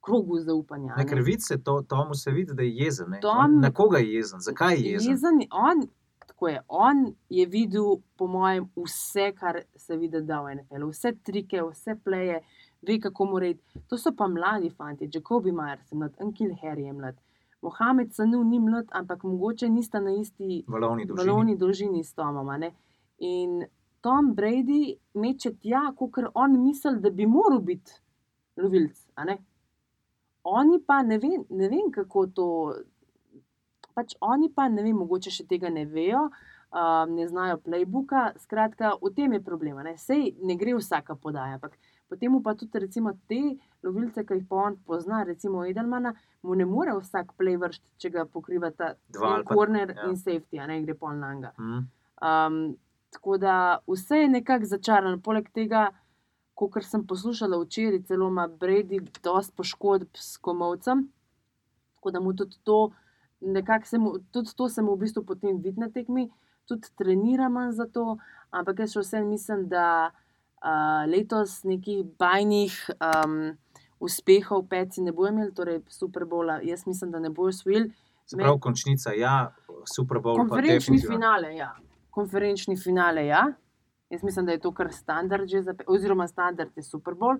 krogu 0.00 0.38
zaupanja. 0.40 0.94
Ne, 0.94 1.02
ne. 1.02 1.06
ker 1.06 1.20
vidi 1.22 1.42
se 1.42 1.58
to, 1.58 1.82
Tomu 1.84 2.14
se 2.14 2.32
vidi, 2.32 2.54
da 2.54 2.62
je 2.62 2.72
jezen. 2.76 3.10
ne. 3.10 3.20
Tom- 3.20 3.38
On, 3.38 3.60
na 3.60 3.70
koga 3.70 3.98
je 3.98 4.14
jezen, 4.14 4.40
zakaj 4.40 4.76
je 4.76 4.92
jezen? 4.92 5.10
Jezen, 5.10 5.40
on, 5.52 5.84
tako 6.24 6.48
je, 6.48 6.60
on 6.68 7.00
je 7.30 7.46
videl, 7.46 7.88
po 8.16 8.26
mojem, 8.28 8.70
vse, 8.76 9.32
kar 9.34 9.58
se 9.76 9.96
vidi, 9.96 10.22
da 10.22 10.40
v 10.40 10.54
NFL, 10.54 10.88
vse 10.88 11.12
trike, 11.22 11.60
vse 11.64 11.98
pleje, 11.98 12.40
ve, 12.82 13.00
kako 13.00 13.24
mora 13.24 13.46
iti. 13.46 13.80
To 13.88 13.98
so 13.98 14.12
pa 14.16 14.28
mladi 14.28 14.70
fanti, 14.70 15.10
Jacobi 15.14 15.52
Myers 15.52 15.92
je 15.92 15.98
mlad, 15.98 16.14
Ankil 16.20 16.54
Harry 16.62 16.86
je 16.86 16.92
mlad. 16.92 17.16
Mohamed 17.62 18.14
Sanu 18.14 18.44
ni 18.44 18.58
mlad, 18.58 18.86
ampak 18.90 19.24
mogoče 19.24 19.68
nista 19.68 20.00
na 20.00 20.10
isti 20.10 20.64
Valovni 20.68 21.06
dolžini. 21.06 21.28
valovni 21.28 21.56
dolžini 21.56 22.04
s 22.04 22.14
Tomom. 22.14 22.62
In 23.18 23.64
Tom 24.00 24.34
Brady 24.34 24.96
meče 25.14 25.52
tja, 25.58 25.92
kot 25.96 26.18
on 26.34 26.62
misli, 26.62 27.00
da 27.00 27.10
bi 27.10 27.26
moral 27.26 27.58
biti 27.60 27.92
lovilc. 28.56 29.06
Oni 30.44 30.78
pa 30.86 31.02
ne 31.02 31.18
vem, 31.18 31.44
ne 31.50 31.68
vem, 31.68 31.90
kako 31.92 32.26
to. 32.26 32.74
Pač 33.94 34.14
oni 34.20 34.48
pa 34.54 34.68
ne 34.68 34.82
vem, 34.82 34.96
mogoče 34.96 35.30
še 35.34 35.44
tega 35.50 35.70
ne 35.70 35.82
vejo, 35.84 36.28
um, 36.70 37.14
ne 37.16 37.26
znajo 37.26 37.58
playbooka. 37.64 38.38
Skratka, 38.38 38.94
v 39.02 39.10
tem 39.16 39.34
je 39.34 39.42
problem. 39.42 39.82
Ne? 39.82 39.96
Sej 39.98 40.36
ne 40.38 40.54
gre 40.56 40.76
vsaka 40.78 41.18
podaja, 41.18 41.58
ampak 41.58 41.74
potem 42.08 42.42
pa 42.42 42.54
tudi 42.54 42.78
recimo 42.78 43.12
te 43.28 43.58
lovilce, 43.82 44.24
ki 44.24 44.34
jih 44.34 44.46
pa 44.48 44.56
on 44.68 44.76
pozna, 44.86 45.22
recimo 45.24 45.64
Edelmana, 45.64 46.14
mu 46.42 46.54
ne 46.54 46.64
more 46.64 46.94
vsak 46.96 47.34
play 47.38 47.58
vršiti, 47.60 47.88
če 47.98 48.10
ga 48.10 48.24
pokrivata 48.24 48.94
Dva 49.12 49.42
corner 49.44 49.92
ja. 49.94 50.08
in 50.08 50.16
safety, 50.16 50.60
a 50.60 50.66
ne 50.66 50.80
gre 50.82 50.96
pol 50.98 51.16
na 51.18 51.34
njega. 51.34 51.52
Mm. 51.58 51.84
Um, 52.28 52.60
tako 53.14 53.38
da 53.38 53.78
vse 53.86 54.22
je 54.24 54.28
nekako 54.28 54.70
začarano. 54.72 55.20
Poleg 55.24 55.50
tega, 55.54 55.88
kot 56.58 56.80
sem 56.82 57.04
poslušala 57.06 57.60
včeraj, 57.60 58.02
celo 58.08 58.28
ima 58.32 58.48
Brady 58.48 59.02
dosti 59.22 59.54
poškodb 59.56 60.16
s 60.16 60.40
komovcem, 60.42 61.06
tako 61.98 62.14
da 62.14 62.20
mu 62.24 62.34
tudi 62.36 62.56
to, 62.64 62.90
nekako 63.40 63.86
se 63.86 63.98
mu, 63.98 64.16
tudi 64.32 64.56
to 64.56 64.68
se 64.68 64.82
mu 64.82 64.96
v 64.96 65.04
bistvu 65.04 65.22
potem 65.26 65.60
vidi 65.62 65.80
na 65.80 65.90
tekmi, 65.92 66.30
tudi 66.66 66.88
trenira 66.98 67.48
manj 67.48 67.76
za 67.76 67.86
to, 67.86 68.16
ampak 68.50 68.80
jaz 68.82 68.96
še 68.96 69.04
vsem 69.04 69.28
mislim, 69.28 69.68
da 69.68 69.84
uh, 70.08 70.24
letos 71.06 71.62
nekih 71.64 72.04
bajnih 72.18 72.74
um, 72.98 73.56
uspehov 74.00 74.68
peci 74.68 75.02
ne 75.02 75.12
bo 75.12 75.26
imel, 75.28 75.52
torej 75.54 75.82
Super 75.88 76.24
Bowla, 76.24 76.60
jaz 76.62 76.86
mislim, 76.86 77.10
da 77.10 77.18
ne 77.18 77.30
bo 77.30 77.48
osvojil. 77.48 77.90
Se 78.26 78.36
pravi, 78.36 78.60
končnica, 78.60 79.12
ja, 79.16 79.54
Super 79.94 80.18
Bowl. 80.18 80.36
Konferenčni 80.36 81.00
finale, 81.00 81.54
ja. 81.56 81.72
Konferenčni 82.10 82.76
finale, 82.76 83.26
ja. 83.26 83.46
Jaz 84.10 84.22
mislim, 84.22 84.46
da 84.46 84.52
je 84.52 84.60
to 84.60 84.72
kar 84.72 84.92
standard, 84.92 85.48
za, 85.48 85.74
oziroma 85.86 86.28
standard 86.28 86.70
je 86.76 86.82
Super 86.82 87.14
Bowl. 87.14 87.38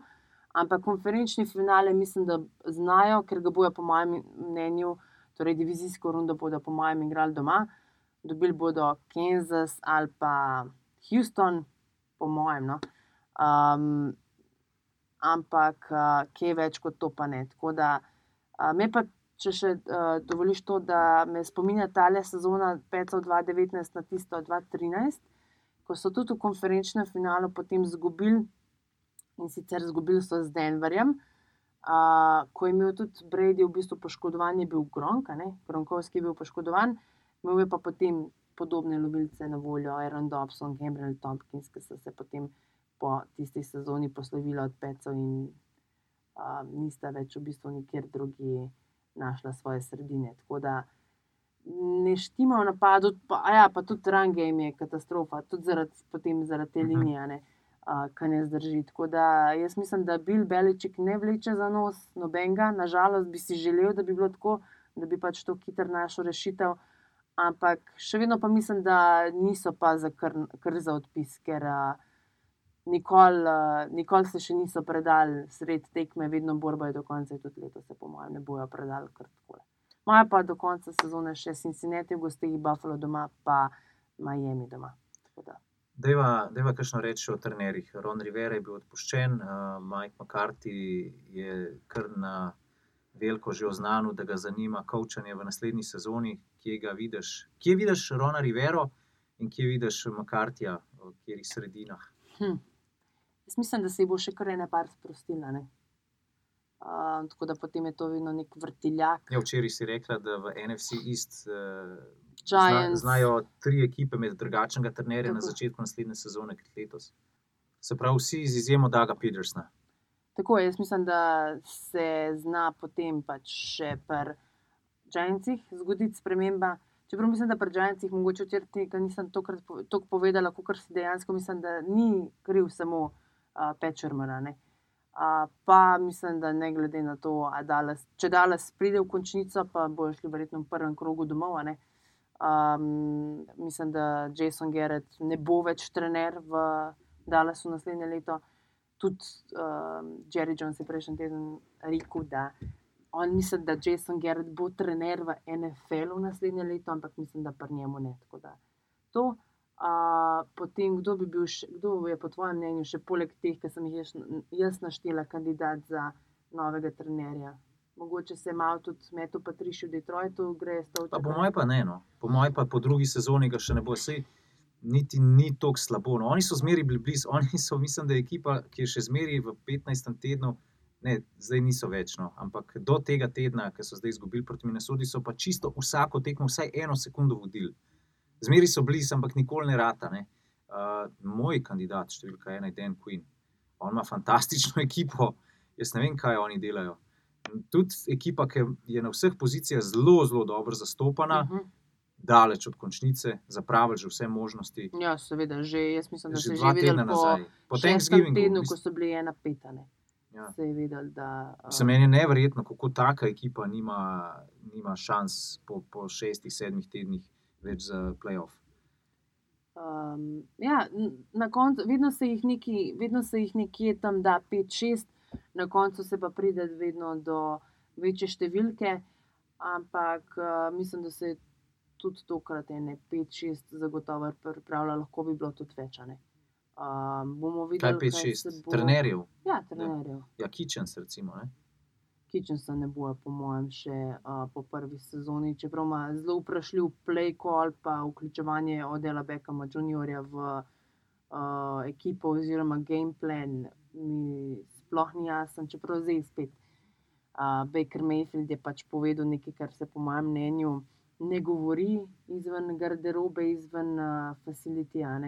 Ampak 0.52 0.82
konferenčni 0.82 1.46
finale 1.46 1.92
mislim, 1.94 2.26
da 2.26 2.38
znajo, 2.66 3.22
ker 3.22 3.40
ga 3.40 3.50
bojo, 3.50 3.70
po 3.70 3.82
mojem 3.82 4.22
mnenju, 4.50 4.96
torej 5.36 5.54
divizijsko 5.54 6.12
rundo 6.12 6.34
bodo, 6.34 6.60
po 6.60 6.72
mojem, 6.72 7.02
igrali 7.02 7.34
doma. 7.34 7.66
Dobili 8.22 8.52
bodo 8.52 8.94
Kansas 9.14 9.78
ali 9.82 10.08
pa 10.18 10.64
Houston, 11.10 11.64
po 12.18 12.26
mojem. 12.26 12.66
No. 12.66 12.80
Um, 13.38 14.16
ampak 15.22 15.86
uh, 15.90 16.26
kje 16.34 16.54
več 16.58 16.78
kot 16.82 16.98
to 16.98 17.10
pa 17.10 17.26
ne. 17.26 17.44
Tako 17.50 17.72
da 17.72 17.98
uh, 17.98 18.72
me 18.74 18.90
pa 18.90 19.04
če 19.38 19.52
še 19.54 19.72
uh, 19.78 20.18
dovoliš 20.26 20.62
to, 20.66 20.78
da 20.82 21.24
me 21.30 21.44
spominja 21.46 21.88
ta 21.94 22.08
sezona 22.22 22.76
5-2019 22.90 23.94
na 23.94 24.02
tisto 24.02 24.40
2013, 24.42 25.20
ko 25.86 25.96
so 25.96 26.10
tudi 26.10 26.34
v 26.34 26.42
konferenčnem 26.42 27.06
finalu 27.06 27.50
potem 27.50 27.82
izgubili 27.86 28.42
in 29.38 29.48
sicer 29.48 29.82
izgubili 29.82 30.22
so 30.22 30.42
z 30.42 30.50
Denverjem. 30.50 31.14
Uh, 31.88 32.44
ko 32.52 32.66
je 32.66 32.74
imel 32.74 32.90
tudi 32.92 33.24
Brady 33.30 33.62
v 33.64 33.70
bistvu 33.78 33.96
poškodovan, 34.02 34.58
je 34.60 34.66
bil 34.66 34.82
Gronk? 34.92 35.30
Gronkovski 35.68 36.18
je 36.18 36.26
bil 36.26 36.34
poškodovan, 36.34 36.98
imel 37.44 37.62
je 37.62 37.68
pa 37.70 37.78
potem 37.78 38.26
podobne 38.58 38.98
lovilce 38.98 39.46
na 39.48 39.56
voljo, 39.56 39.94
Aaron 39.94 40.28
Dobson, 40.28 40.74
Gabriel 40.76 41.14
Tompkins, 41.22 41.70
ki 41.70 41.80
so 41.80 41.96
se 42.02 42.10
potem 42.10 42.50
po 42.98 43.20
tisti 43.36 43.62
sezoni 43.62 44.08
poslovili 44.08 44.58
od 44.58 44.72
Pecov 44.80 45.12
in 45.12 45.48
uh, 46.36 46.62
nista 46.72 47.10
več 47.10 47.36
v 47.36 47.40
bistvu 47.40 47.70
nikjer 47.70 48.06
drugje 48.06 48.68
našla 49.14 49.52
svoje 49.52 49.80
sredine. 49.82 50.34
Tako 50.34 50.60
da 50.60 50.82
ne 52.04 52.16
štima 52.16 52.60
v 52.60 52.64
napadu, 52.64 53.12
pa, 53.28 53.42
ja, 53.52 53.68
pa 53.68 53.82
tudi 53.82 54.10
run 54.10 54.32
game 54.32 54.64
je 54.64 54.72
katastrofa, 54.72 55.42
tudi 55.42 55.64
zaradi, 55.64 55.92
potem 56.10 56.44
zaradi 56.44 56.72
te 56.72 56.82
Mhm. 56.82 56.88
linije, 56.90 57.26
ne, 57.26 57.40
uh, 57.82 58.06
ki 58.08 58.28
ne 58.28 58.44
zdrži. 58.46 58.82
Tako 58.82 59.06
da 59.06 59.24
jaz 59.52 59.76
mislim, 59.76 60.04
da 60.04 60.18
Bill 60.18 60.44
Beliček 60.44 60.98
ne 60.98 61.18
vleče 61.18 61.54
za 61.54 61.68
nos 61.68 62.08
nobenega, 62.14 62.70
nažalost 62.70 63.28
bi 63.28 63.38
si 63.38 63.54
želel, 63.54 63.92
da 63.92 64.02
bi 64.02 64.14
bilo 64.14 64.28
tako, 64.28 64.60
da 64.96 65.06
bi 65.06 65.18
pač 65.20 65.44
to 65.44 65.54
hitro 65.66 65.84
našel 65.84 66.24
rešitev. 66.24 66.74
Ampak 67.36 67.78
še 67.96 68.18
vedno 68.18 68.38
pa 68.38 68.48
mislim, 68.48 68.82
da 68.82 69.30
niso 69.30 69.72
pa 69.72 69.98
za 69.98 70.10
kar, 70.10 70.32
kar 70.60 70.80
za 70.80 70.94
odpis, 70.94 71.38
ker 71.38 71.62
uh, 71.62 71.94
nikoli 72.88 73.42
uh, 73.44 73.92
nikol 73.94 74.24
se 74.24 74.40
še 74.40 74.56
niso 74.56 74.82
predali 74.82 75.46
sred 75.52 75.86
tekme, 75.94 76.28
vedno 76.28 76.54
borbajo 76.54 76.92
do 76.92 77.02
konca, 77.02 77.38
tudi 77.38 77.62
letos 77.64 77.86
se, 77.86 77.94
po 77.94 78.08
mojem, 78.08 78.32
ne 78.38 78.40
bojo 78.40 78.66
predali 78.66 79.12
kar 79.14 79.28
tako. 79.28 79.60
Imajo 80.08 80.28
pa 80.30 80.42
do 80.42 80.56
konca 80.56 80.92
sezone 81.02 81.34
še 81.36 81.54
Cincinnati, 81.54 82.16
v 82.16 82.22
gostih 82.22 82.56
Buffalo 82.56 82.96
doma, 82.96 83.26
pa 83.44 83.68
Miami 84.18 84.68
doma. 84.70 84.94
Deva, 85.98 86.48
deva 86.54 86.72
kakšno 86.78 87.00
reči 87.02 87.32
o 87.32 87.36
trenerjih. 87.42 87.90
Ron 88.04 88.22
Rivera 88.22 88.54
je 88.54 88.62
bil 88.62 88.76
odpuščen, 88.78 89.34
uh, 89.42 89.80
Mike 89.82 90.14
McCarthy 90.20 90.78
je 91.34 91.56
kar 91.90 92.06
na 92.16 92.34
veliko 93.18 93.52
že 93.52 93.66
oznanil, 93.66 94.12
da 94.14 94.24
ga 94.24 94.36
zanima 94.36 94.84
kavčanje 94.86 95.34
v 95.34 95.44
naslednji 95.44 95.82
sezoni. 95.82 96.36
Kje 96.62 96.78
ga 96.78 96.94
vidiš? 96.94 97.48
Kje 97.58 97.74
vidiš 97.82 98.08
Rona 98.20 98.40
Rivero 98.40 98.88
in 99.38 99.50
kje 99.50 99.66
vidiš 99.66 100.06
McCarthyja, 100.12 100.78
v 101.02 101.12
katerih 101.18 101.46
sredinah? 101.46 102.08
Hm. 102.38 102.56
Jaz 103.48 103.56
mislim, 103.56 103.82
da 103.82 103.88
se 103.88 104.04
bo 104.04 104.18
še 104.20 104.34
kar 104.36 104.50
ene 104.52 104.66
par 104.68 104.90
sprostila. 104.92 105.50
ne. 105.50 105.62
Uh, 106.78 107.24
tako 107.30 107.46
da 107.48 107.54
potem 107.56 107.86
je 107.86 107.92
to 107.96 108.06
vedno 108.12 108.32
nek 108.32 108.56
vrtiljak. 108.60 109.30
Ja, 109.32 109.38
včeraj 109.40 109.70
si 109.72 109.86
rekla, 109.88 110.18
da 110.22 110.34
v 110.36 110.50
NFC 110.68 110.98
East 111.00 111.46
uh, 111.48 111.94
Giants. 112.44 113.00
znajo 113.00 113.46
tri 113.64 113.80
ekipe 113.84 114.16
imeti 114.16 114.36
drugačnega 114.36 114.92
trenerja 114.92 115.32
na 115.32 115.40
Tako. 115.40 115.46
začetku 115.46 115.82
naslednje 115.82 116.14
sezone 116.14 116.56
kot 116.58 116.76
letos. 116.76 117.06
Se 117.80 117.96
pravi, 117.96 118.20
vsi 118.20 118.42
z 118.46 118.60
izjemo 118.60 118.90
Daga 118.92 119.16
Petersna. 119.16 119.64
Tako 120.36 120.58
je, 120.58 120.64
jaz 120.64 120.78
mislim, 120.78 121.04
da 121.04 121.20
se 121.64 122.04
zna 122.42 122.72
potem 122.80 123.22
pač 123.22 123.48
še 123.48 123.94
pri 124.06 124.34
Giantsih 125.14 125.62
zgoditi 125.72 126.20
sprememba. 126.20 126.74
Čeprav 127.08 127.32
mislim, 127.32 127.48
da 127.48 127.56
pri 127.56 127.72
Giantsih 127.78 128.12
mogoče 128.12 128.44
včeraj 128.44 128.68
tega 128.76 129.00
nisem 129.00 129.32
tokrat 129.32 129.64
toliko 129.64 130.04
povedala, 130.10 130.52
kot 130.52 130.76
si 130.76 130.92
dejansko 130.92 131.32
mislim, 131.32 131.64
da 131.64 131.80
ni 131.80 132.28
kriv 132.44 132.68
samo 132.68 133.00
uh, 133.06 133.16
Pečermana. 133.80 134.40
Uh, 135.18 135.50
pa 135.64 135.98
mislim, 135.98 136.40
da 136.40 136.52
ne 136.52 136.72
glede 136.72 137.02
na 137.02 137.16
to, 137.16 137.50
a 137.52 137.62
Dallas, 137.62 138.06
če 138.16 138.28
Dallas 138.28 138.70
pride 138.78 139.00
v 139.00 139.08
končnico, 139.10 139.64
pa 139.72 139.88
bojo 139.88 140.12
šli 140.14 140.30
verjetno 140.30 140.60
v 140.62 140.68
prvem 140.70 140.96
krogu 140.96 141.26
domov. 141.26 141.58
ne. 141.64 141.76
Um, 142.38 143.46
mislim, 143.56 143.90
da 143.92 144.30
Jason 144.36 144.70
Garrett 144.70 145.18
ne 145.20 145.36
bo 145.36 145.62
več 145.66 145.88
trener 145.90 146.38
v 146.38 146.60
Dallasu 147.26 147.70
naslednje 147.70 148.06
leto. 148.06 148.38
Tudi 148.98 149.26
um, 149.58 150.12
Jerry 150.30 150.54
Jones 150.54 150.78
je 150.78 150.86
prejšnji 150.86 151.16
teden 151.16 151.58
rekel, 151.82 152.22
da 152.30 152.52
on 153.10 153.34
misli, 153.34 153.58
da 153.66 153.74
Jason 153.74 154.20
Garrett 154.22 154.54
bo 154.54 154.70
trener 154.70 155.22
v 155.26 155.34
NFL-u 155.56 156.20
naslednje 156.22 156.64
leto, 156.64 156.92
ampak 156.94 157.16
mislim, 157.16 157.42
da 157.42 157.52
pri 157.52 157.74
njemu 157.74 157.98
ne. 158.06 158.14
Tako 158.20 158.38
da 158.38 158.54
to. 159.10 159.34
Uh, 159.78 160.42
potem, 160.58 160.96
kdo 160.98 161.14
bi 161.20 161.26
bil, 161.30 161.44
še, 161.46 161.68
kdo 161.70 162.00
je 162.10 162.16
po 162.18 162.26
tvojem 162.32 162.56
mnenju, 162.58 162.86
še 162.90 162.98
poleg 163.06 163.30
teh, 163.38 163.54
ki 163.62 163.68
sem 163.70 163.84
jih 163.86 164.00
jaz, 164.00 164.10
jaz 164.50 164.80
naštela, 164.82 165.22
kandidat 165.30 165.84
za 165.86 166.08
novega 166.50 166.90
trenerja? 166.98 167.52
Mogoče 167.98 168.36
se 168.36 168.50
je 168.50 168.54
malo 168.58 168.80
tudi 168.82 169.14
metu 169.14 169.38
Patriši 169.42 169.86
v 169.86 169.90
Detroitu, 169.90 170.48
gre 170.58 170.80
to 170.92 171.06
Pa 171.10 171.20
po 171.22 171.30
mojem 171.30 171.54
pa 171.54 171.64
ne, 171.64 171.84
no. 171.84 172.02
po 172.18 172.30
mojem 172.30 172.54
pa 172.54 172.66
po 172.66 172.82
drugi 172.82 173.06
sezoni 173.06 173.50
ga 173.50 173.58
še 173.62 173.78
ne 173.78 173.82
bo, 173.86 173.94
sej 173.94 174.24
niti 174.82 175.20
ni 175.22 175.50
tako 175.54 175.78
slabo. 175.78 176.18
No. 176.18 176.30
Oni 176.34 176.42
so 176.42 176.58
zmeri 176.58 176.82
bili 176.82 176.98
blizu, 176.98 177.30
oni 177.38 177.58
so, 177.58 177.78
mislim, 177.78 178.06
da 178.06 178.14
je 178.14 178.24
ekipa, 178.26 178.60
ki 178.70 178.82
je 178.82 178.92
še 178.94 179.06
zmeri 179.06 179.38
v 179.40 179.54
15. 179.66 180.10
tednu, 180.22 180.56
ne, 181.06 181.20
zdaj 181.38 181.62
niso 181.62 181.90
več, 181.90 182.16
no. 182.18 182.32
ampak 182.36 182.78
do 182.82 182.98
tega 182.98 183.30
tedna, 183.30 183.70
ki 183.74 183.86
so 183.86 183.98
zdaj 183.98 184.16
izgubili 184.16 184.42
proti 184.46 184.66
Minnesoti, 184.66 185.06
so 185.06 185.22
pa 185.22 185.34
čisto 185.38 185.70
vsako 185.76 186.18
tekmo 186.18 186.50
vsaj 186.50 186.74
eno 186.74 186.98
sekundo 186.98 187.38
vodili. 187.38 187.74
Zmeri 188.40 188.66
so 188.66 188.82
blizu, 188.82 189.14
ampak 189.14 189.34
nikoli 189.34 189.66
ne 189.66 189.76
rata. 189.76 190.10
Ne. 190.10 190.26
Uh, 190.68 191.06
moj 191.22 191.62
kandidat, 191.62 192.10
številka 192.10 192.52
ena, 192.52 192.66
je 192.66 192.72
Dan 192.74 192.94
Quinn. 192.96 193.22
On 193.78 193.90
ima 193.90 194.04
fantastično 194.04 194.82
ekipo, 194.82 195.32
jaz 195.76 195.94
ne 195.94 196.02
vem, 196.02 196.16
kaj 196.16 196.36
oni 196.36 196.58
delajo. 196.58 196.96
Tudi 197.70 197.94
ekipa, 198.08 198.46
ki 198.46 198.60
je 198.86 199.00
na 199.00 199.08
vseh 199.08 199.32
pozicijah 199.34 199.80
zelo, 199.82 200.24
zelo 200.24 200.44
dobro 200.44 200.74
zastopana, 200.74 201.44
Mhm. 201.44 201.64
daleč 202.20 202.66
od 202.66 202.74
končnice, 202.74 203.38
zapravili 203.48 203.96
že 203.96 204.08
vse 204.08 204.28
možnosti. 204.28 204.90
Ja, 204.94 205.16
seveda, 205.16 205.62
že 205.62 205.78
jaz 205.92 206.10
mislim, 206.10 206.32
da 206.32 206.36
Že 206.36 206.42
se 206.42 206.56
že 206.56 206.60
tedna 206.60 206.74
videl 206.74 206.96
po 206.98 207.04
nazaj, 207.06 207.44
po 207.68 207.76
šestem 207.76 207.90
Thanksgivingu. 207.90 208.34
tednu, 208.34 208.62
ko 208.62 208.76
so 208.76 208.90
bili 208.90 209.12
ena 209.12 209.32
petane. 209.34 209.86
Ja. 210.30 210.50
Se 210.52 210.62
je 210.62 210.74
videl, 210.74 211.08
da. 211.10 211.28
um, 211.56 211.70
Se 211.70 211.84
meni 211.84 212.04
je 212.04 212.08
neverjetno, 212.10 212.64
kako 212.64 212.88
taka 212.90 213.26
ekipa 213.26 213.66
nima, 213.66 214.34
nima 214.68 214.96
šans 214.96 215.58
po, 215.60 215.80
po 215.82 216.08
šestih, 216.08 216.52
sedmih 216.52 216.86
tednih 216.86 217.22
več 217.62 217.86
za 217.88 218.14
playoff. 218.22 218.54
Um, 219.78 220.42
ja, 220.58 220.86
na 221.32 221.50
koncu, 221.50 221.84
vedno 221.86 222.10
se 222.10 222.26
jih, 222.26 222.44
neki, 222.44 222.94
vedno 222.98 223.22
se 223.22 223.40
jih 223.40 223.54
nekje 223.54 223.94
tam 224.00 224.22
da 224.22 224.40
5-6, 224.50 225.04
na 225.54 225.68
koncu 225.68 226.04
se 226.04 226.18
pa 226.18 226.30
pride 226.30 226.64
vedno 226.80 227.14
do 227.16 227.58
večje 227.96 228.28
številke, 228.28 228.96
ampak 229.58 230.34
uh, 230.36 230.74
mislim, 230.74 231.02
da 231.02 231.10
se 231.10 231.26
je 231.26 231.36
tudi 231.98 232.24
tokrat 232.26 232.70
ene 232.70 232.96
5-6 233.10 233.78
zagotovo 233.78 234.32
pripravlja, 234.42 234.96
lahko 234.96 235.24
bi 235.24 235.34
bilo 235.34 235.52
tudi 235.52 235.74
več. 235.76 235.98
a 235.98 236.06
ne. 236.06 236.18
Um, 236.78 237.32
bomo 237.40 237.68
Kaj 237.68 237.94
videli, 237.98 238.10
5-6 238.34 238.60
trenerjev, 238.70 239.24
Ja, 239.46 239.62
trenerjev. 239.68 240.20
ja, 240.38 240.48
Kitchens 240.48 240.96
recimo. 240.98 241.34
Ne? 241.36 241.48
Kitchensa 242.28 242.74
ne 242.76 242.86
bojo, 242.86 243.14
po 243.24 243.32
mojem, 243.32 243.68
še 243.72 243.96
uh, 244.18 244.44
po 244.54 244.62
prvi 244.62 244.98
sezoni, 245.00 245.54
čeprav 245.60 245.86
ima 245.88 246.00
zelo 246.16 246.38
vprašljiv 246.42 246.90
play 247.08 247.34
call, 247.42 247.72
pa 247.82 247.98
vključevanje 248.04 248.84
Odela 248.86 249.22
Bekama 249.22 249.68
Juniorja 249.74 250.20
v 250.20 250.44
uh, 250.52 251.82
ekipo 251.88 252.34
oziroma 252.36 252.78
game 252.78 253.14
plan 253.20 253.64
mi 253.94 254.58
sploh 254.78 255.14
ni 255.14 255.28
jasen, 255.28 255.68
čeprav 255.68 256.04
zdaj 256.04 256.22
spet. 256.22 256.54
Uh, 257.38 257.64
Baker 257.70 258.02
Mayfield 258.02 258.50
je 258.50 258.58
pač 258.58 258.84
povedal 258.90 259.28
nekaj, 259.30 259.54
kar 259.58 259.72
se 259.72 259.86
po 259.86 260.00
mojem 260.02 260.32
mnenju 260.32 260.72
ne 261.18 261.40
govori 261.40 261.98
izven 262.28 262.78
garderobe, 262.78 263.50
izven 263.50 263.98
uh, 263.98 264.36
facilitija. 264.44 265.18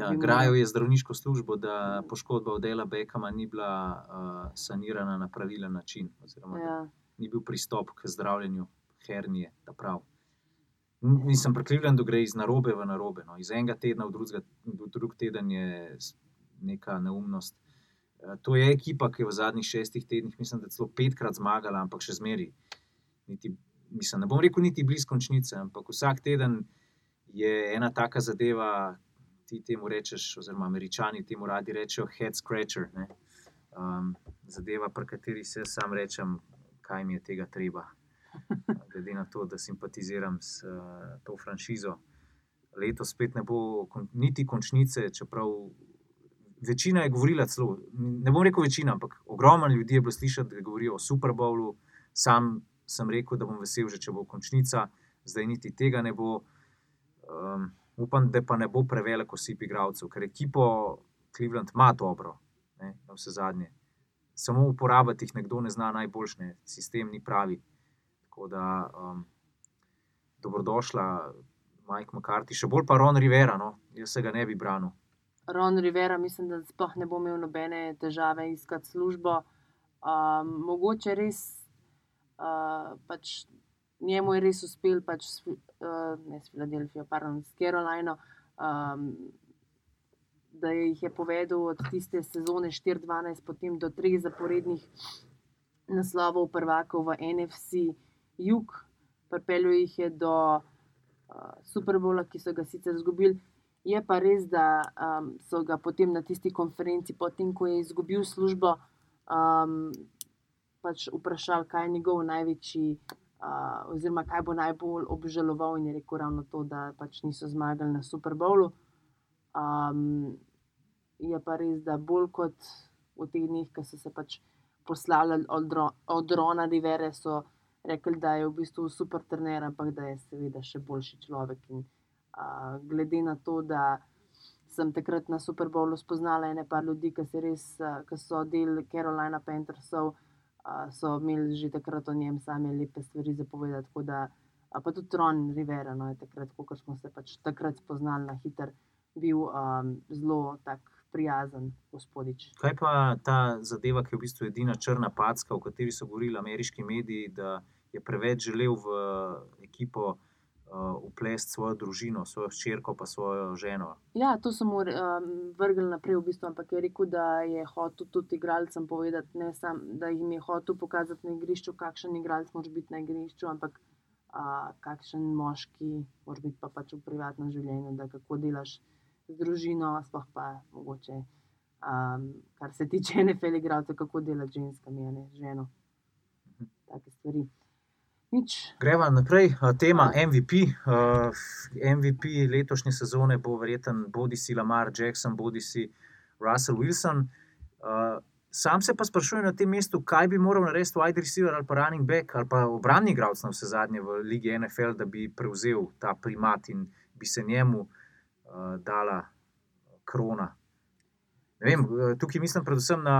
Ja, 0.00 0.14
Grajo 0.20 0.54
je 0.54 0.66
zdravniško 0.66 1.14
službo, 1.14 1.56
da 1.56 2.02
poškodba 2.08 2.52
odela 2.52 2.84
Bekama 2.84 3.30
ni 3.30 3.46
bila 3.46 4.04
uh, 4.08 4.52
sanirana 4.54 5.18
na 5.18 5.28
pravilen 5.28 5.72
način, 5.72 6.10
oziroma 6.24 6.58
ja. 6.58 6.66
Ja, 6.66 6.88
ni 7.18 7.28
bil 7.28 7.40
pristop 7.40 7.90
k 7.94 8.08
zdravljenju 8.08 8.66
hernije. 9.06 9.52
Nisem 11.00 11.54
prekrivljen, 11.54 11.96
da 11.96 12.02
gre 12.02 12.22
iz 12.22 12.34
narobe 12.34 12.74
v 12.76 12.84
narobe. 12.86 13.24
No. 13.24 13.38
Iz 13.38 13.50
enega 13.50 13.76
tedna 13.80 14.04
v, 14.04 14.12
drugega, 14.12 14.42
v 14.64 14.88
drug 14.92 15.14
teden 15.16 15.50
je 15.50 15.96
neka 16.60 16.98
neumnost. 16.98 17.56
Eh, 18.20 18.36
To 18.42 18.56
je 18.56 18.68
ekipa, 18.72 19.08
ki 19.10 19.22
je 19.22 19.26
v 19.26 19.32
zadnjih 19.32 19.66
šestih 19.66 20.06
tednih, 20.06 20.36
mislim, 20.38 20.60
da 20.60 20.68
celo 20.68 20.88
petkrat 20.88 21.38
zmagala, 21.40 21.80
ampak 21.80 22.04
še 22.04 22.18
zmeri. 22.20 22.50
Niti, 23.26 23.54
mislim, 23.90 24.20
ne 24.20 24.26
bom 24.26 24.40
rekel 24.40 24.62
niti 24.62 24.84
blizu 24.84 25.08
končnice, 25.08 25.56
ampak 25.56 25.88
vsak 25.88 26.20
teden 26.20 26.62
je 27.26 27.74
ena 27.76 27.92
taka 27.92 28.20
zadeva, 28.20 28.96
ti 29.46 29.62
temu 29.66 29.88
rečeš, 29.88 30.36
oziroma 30.38 30.66
američani 30.66 31.26
temu 31.26 31.46
radi 31.46 31.72
rečejo 31.72 32.06
head 32.18 32.36
scratcher. 32.36 32.88
Ne? 32.94 33.08
Um, 33.76 34.14
zadeva, 34.46 34.88
pri 34.88 35.06
kateri 35.06 35.44
se 35.44 35.64
sam 35.64 35.94
rečem, 35.94 36.38
kaj 36.80 37.04
mi 37.04 37.14
je 37.14 37.22
tega 37.22 37.46
treba. 37.46 37.84
Glede 38.92 39.14
na 39.14 39.24
to, 39.32 39.44
da 39.44 39.58
simpatiziram 39.58 40.38
s 40.40 40.62
uh, 40.64 41.20
to 41.24 41.36
franšizo. 41.44 41.96
Letos 42.76 43.10
spet 43.10 43.34
ne 43.34 43.42
bo 43.42 43.86
kon, 43.90 44.08
niti 44.12 44.46
končnice, 44.46 45.08
čeprav 45.14 45.50
večina 46.68 47.02
je 47.02 47.10
govorila 47.10 47.46
celo, 47.46 47.78
ne 47.98 48.30
bom 48.30 48.42
rekel 48.42 48.62
večina, 48.62 48.92
ampak 48.92 49.14
ogromno 49.26 49.66
ljudi 49.66 49.94
je 49.94 50.00
bilo 50.00 50.12
slišati, 50.12 50.54
da 50.54 50.60
govorijo 50.60 50.94
o 50.94 50.98
Super 50.98 51.30
Bowlu. 51.30 51.74
Sam 52.12 52.60
sem 52.90 53.10
rekel, 53.10 53.38
da 53.38 53.46
bom 53.46 53.60
vesel, 53.62 53.88
že 53.88 54.00
če 54.02 54.14
bo 54.14 54.24
končnica, 54.28 54.88
zdaj 55.24 55.46
niti 55.46 55.74
tega 55.76 56.02
ne 56.02 56.12
bo. 56.16 56.40
Um, 57.30 57.70
upam, 58.00 58.30
da 58.32 58.42
pa 58.42 58.56
ne 58.56 58.68
bo 58.68 58.82
prevelik 58.88 59.32
osip 59.32 59.62
igralcev, 59.62 60.08
ker 60.10 60.24
ekipo 60.24 60.64
Cleveland 61.36 61.70
ima 61.74 61.92
dobro, 61.92 62.38
ne, 62.80 62.94
na 63.06 63.14
vse 63.14 63.30
zadnje. 63.30 63.70
Samo 64.34 64.64
uporabiti 64.68 65.24
jih 65.24 65.34
nekdo 65.36 65.60
ne 65.60 65.70
zna 65.70 65.92
najboljše, 65.92 66.54
sistem 66.64 67.10
ni 67.12 67.20
pravi. 67.24 67.60
Tako 68.28 68.48
da, 68.48 68.64
um, 68.96 69.24
dobrodošla, 70.42 71.06
Mike 71.90 72.16
McCarthy, 72.16 72.56
še 72.56 72.70
bolj 72.70 72.86
pa 72.88 72.96
Ron 72.98 73.18
Rivera, 73.20 73.56
no, 73.58 73.74
jaz 73.94 74.14
se 74.14 74.22
ga 74.22 74.32
ne 74.32 74.46
bi 74.46 74.56
branil. 74.56 74.90
Ron 75.50 75.78
Rivera, 75.78 76.18
mislim, 76.18 76.48
da 76.48 76.60
sploh 76.64 76.94
ne 76.96 77.06
bo 77.06 77.18
imel 77.18 77.40
nobene 77.40 77.94
težave 78.00 78.46
iskati 78.52 78.88
službo. 78.88 79.40
Um, 80.00 80.52
mogoče 80.64 81.14
res, 81.18 81.40
uh, 82.40 82.96
pač 83.06 83.44
njemu 84.00 84.34
je 84.34 84.40
res 84.40 84.62
uspel, 84.64 85.00
pač 85.04 85.26
s, 85.28 85.44
uh, 85.46 86.16
ne 86.26 86.40
s 86.40 86.50
Filadelfijo, 86.50 87.04
pardon, 87.08 87.42
s 87.44 87.52
Carolino, 87.58 88.16
um, 88.56 89.12
da 90.52 90.72
jih 90.72 91.02
je 91.02 91.10
povedal 91.10 91.62
od 91.72 91.82
tiste 91.90 92.22
sezone 92.22 92.72
4-12, 92.72 93.44
potem 93.46 93.78
do 93.78 93.90
treh 93.90 94.18
zaporednih 94.20 94.82
naslovov 95.88 96.50
prvakov 96.50 97.10
v 97.10 97.18
NFC 97.36 97.94
Jug, 98.38 98.72
pripeljal 99.30 99.76
jih 99.84 99.98
je 99.98 100.10
do 100.10 100.34
uh, 100.58 101.54
Superbola, 101.64 102.24
ki 102.24 102.40
so 102.40 102.54
ga 102.56 102.64
sicer 102.64 102.96
izgubili. 102.96 103.38
Je 103.84 104.00
pa 104.04 104.18
res, 104.20 104.44
da 104.44 104.84
um, 104.92 105.34
so 105.48 105.62
ga 105.64 105.78
potem 105.80 106.12
na 106.12 106.20
tisti 106.22 106.52
konferenci, 106.52 107.16
potem 107.16 107.54
ko 107.56 107.68
je 107.68 107.80
izgubil 107.80 108.24
službo, 108.28 108.74
um, 109.24 109.92
pač 110.82 111.08
vprašali, 111.12 111.68
kaj 111.68 111.84
je 111.84 111.92
njegov 111.94 112.22
največji, 112.24 112.98
uh, 113.40 113.92
oziroma 113.94 114.24
kaj 114.28 114.42
bo 114.46 114.54
najbolj 114.56 115.08
obžaloval, 115.08 115.78
in 115.78 115.90
je 115.90 115.96
rekel 116.00 116.18
ravno 116.24 116.44
to, 116.50 116.64
da 116.64 116.90
pač 116.98 117.22
niso 117.22 117.48
zmagali 117.48 117.92
na 117.92 118.02
Super 118.02 118.34
Bowlu. 118.34 118.70
Um, 119.56 120.36
je 121.18 121.40
pa 121.44 121.56
res, 121.60 121.80
da 121.84 121.98
bolj 121.98 122.30
kot 122.32 122.68
v 123.20 123.28
teh 123.28 123.46
dneh, 123.48 123.68
ki 123.74 123.84
so 123.84 123.98
se 124.00 124.12
pač 124.14 124.40
poslali 124.86 125.44
od, 125.48 125.72
Ro- 125.72 125.94
od 126.16 126.36
Rona 126.36 126.66
Rivere, 126.66 127.12
so 127.12 127.42
rekli, 127.84 128.16
da 128.20 128.36
je 128.36 128.48
v 128.48 128.54
bistvu 128.60 128.88
super 128.88 129.24
trener, 129.28 129.64
ampak 129.64 129.92
da 129.96 130.08
je 130.08 130.20
seveda 130.28 130.62
še 130.64 130.80
boljši 130.80 131.20
človek. 131.26 131.60
In, 131.70 131.84
uh, 132.36 132.78
glede 132.88 133.20
na 133.22 133.36
to, 133.36 133.60
da 133.62 134.00
sem 134.70 134.92
takrat 134.94 135.28
na 135.28 135.40
Super 135.42 135.68
Bowlu 135.68 135.96
spoznala 135.98 136.48
ene 136.52 136.64
par 136.64 136.84
ljudi, 136.86 137.10
ki, 137.12 137.26
se 137.26 137.40
res, 137.42 137.64
ki 138.08 138.16
so 138.16 138.44
del 138.48 138.84
Carolina 138.92 139.40
Panthersov, 139.44 140.12
uh, 140.14 140.29
so 140.90 141.16
imeli 141.20 141.56
že 141.56 141.70
takrat 141.70 142.08
o 142.08 142.14
njem 142.14 142.40
same 142.40 142.72
lepe 142.72 143.02
stvari 143.02 143.34
zapovedati. 143.34 143.88
Tako 143.88 144.02
da, 144.02 144.28
pa 144.84 144.92
tudi 144.92 145.16
Ron 145.16 145.50
Rivera, 145.56 145.94
no, 145.94 146.14
takrat, 146.14 146.48
ko 146.56 146.76
smo 146.76 146.96
se 146.96 147.10
pač 147.10 147.36
takrat 147.42 147.78
spoznali 147.78 148.26
na 148.26 148.38
hiter, 148.44 148.72
bil 149.14 149.42
um, 149.48 149.96
zelo 150.10 150.56
tak 150.64 150.80
prijazen 151.12 151.72
gospodič. 151.92 152.52
Kaj 152.60 152.74
pa 152.78 153.16
ta 153.24 153.58
zadeva, 153.66 154.04
ki 154.06 154.14
je 154.14 154.18
v 154.18 154.22
bistvu 154.24 154.46
edina 154.46 154.74
črna 154.74 155.10
packa, 155.10 155.54
o 155.54 155.60
kateri 155.60 155.92
so 155.92 156.06
govorili 156.06 156.38
ameriški 156.38 156.84
mediji, 156.86 157.32
da 157.34 157.58
je 157.92 158.00
preveč 158.00 158.46
želel 158.46 158.76
v 158.78 159.00
ekipo 159.66 160.14
uplesti 161.02 161.50
svojo 161.50 161.74
družino, 161.74 162.24
svojo 162.26 162.48
hčerko, 162.48 162.94
pa 162.94 163.06
svojo 163.06 163.56
ženo. 163.56 163.96
Ja, 164.14 164.38
to 164.42 164.52
so 164.52 164.64
mu 164.64 164.76
um, 164.76 164.84
vrgli 165.58 165.84
naprej, 165.84 166.16
v 166.16 166.24
bistvu, 166.30 166.50
ampak 166.50 166.72
je 166.72 166.80
rekel, 166.80 167.06
da 167.10 167.40
je 167.42 167.64
hotel 167.66 168.06
tudi 168.10 168.36
igralcem 168.36 168.86
povedati, 168.86 169.38
ne 169.38 169.54
sam, 169.54 169.80
da 169.98 170.08
jim 170.08 170.32
je 170.32 170.40
hotel 170.40 170.76
pokazati 170.78 171.26
na 171.26 171.34
igrišču, 171.34 171.72
kakšen 171.72 172.16
igralec 172.16 172.52
moraš 172.54 172.72
biti 172.72 172.92
na 172.94 173.02
igrišču, 173.02 173.46
ampak 173.50 173.80
uh, 173.80 174.70
kakšen 174.80 175.26
moški 175.34 176.04
moraš 176.26 176.42
biti 176.42 176.56
pa 176.60 176.68
pač 176.68 176.94
v 176.94 177.02
privatnem 177.04 177.50
življenju, 177.50 177.96
da 177.98 178.08
kako 178.08 178.38
delaš 178.38 178.78
z 179.28 179.38
družino, 179.38 179.96
sploh 180.06 180.26
pa 180.34 180.60
mogoče, 180.72 181.22
um, 181.82 182.32
kar 182.54 182.74
se 182.74 182.88
tiče 182.88 183.24
NFL 183.24 183.58
igralcev, 183.58 183.98
kako 183.98 184.20
delati 184.20 184.52
z 184.52 184.62
ženskami, 184.62 185.06
a 185.06 185.10
ne 185.10 185.28
ženo. 185.34 185.66
Take 186.86 187.10
stvari. 187.10 187.48
Nič. 188.30 188.78
Greva 188.80 189.10
naprej, 189.10 189.54
uh, 189.58 189.74
tema 189.78 190.12
MVP. 190.14 190.52
Uh, 190.86 191.34
MVP 191.96 192.46
letošnje 192.50 192.92
sezone 192.92 193.38
bo 193.38 193.56
verjeten 193.58 194.04
bodi 194.08 194.36
si 194.36 194.54
Lamar 194.54 194.92
Jackson, 194.94 195.36
bodi 195.36 195.60
si 195.60 195.90
Russell 196.38 196.78
Wilson. 196.78 197.26
Uh, 197.82 198.22
sam 198.50 198.82
se 198.82 198.94
pa 198.94 199.04
sprašujem 199.04 199.44
na 199.44 199.52
tem 199.52 199.68
mestu, 199.70 200.02
kaj 200.02 200.28
bi 200.28 200.38
moral 200.38 200.64
narediti 200.64 200.98
wide 200.98 201.20
receiver 201.20 201.54
ali 201.54 201.66
pa 201.66 201.74
running 201.74 202.06
back 202.06 202.34
ali 202.34 202.48
pa 202.48 202.66
obrambni 202.66 203.10
igralec 203.12 203.42
na 203.42 203.50
vse 203.50 203.66
zadnje 203.66 204.00
v 204.00 204.22
Ligi 204.22 204.58
NFL, 204.58 204.94
da 204.98 205.04
bi 205.04 205.28
prevzel 205.28 205.90
ta 205.98 206.14
primat 206.14 206.68
in 206.68 206.86
bi 207.14 207.26
se 207.26 207.42
njemu 207.42 207.86
dala 208.82 209.24
krona. 210.04 210.54
Vem, 211.60 211.80
eh, 211.80 212.14
tukaj 212.18 212.40
mislim 212.40 212.64
predvsem 212.64 213.02
na 213.02 213.16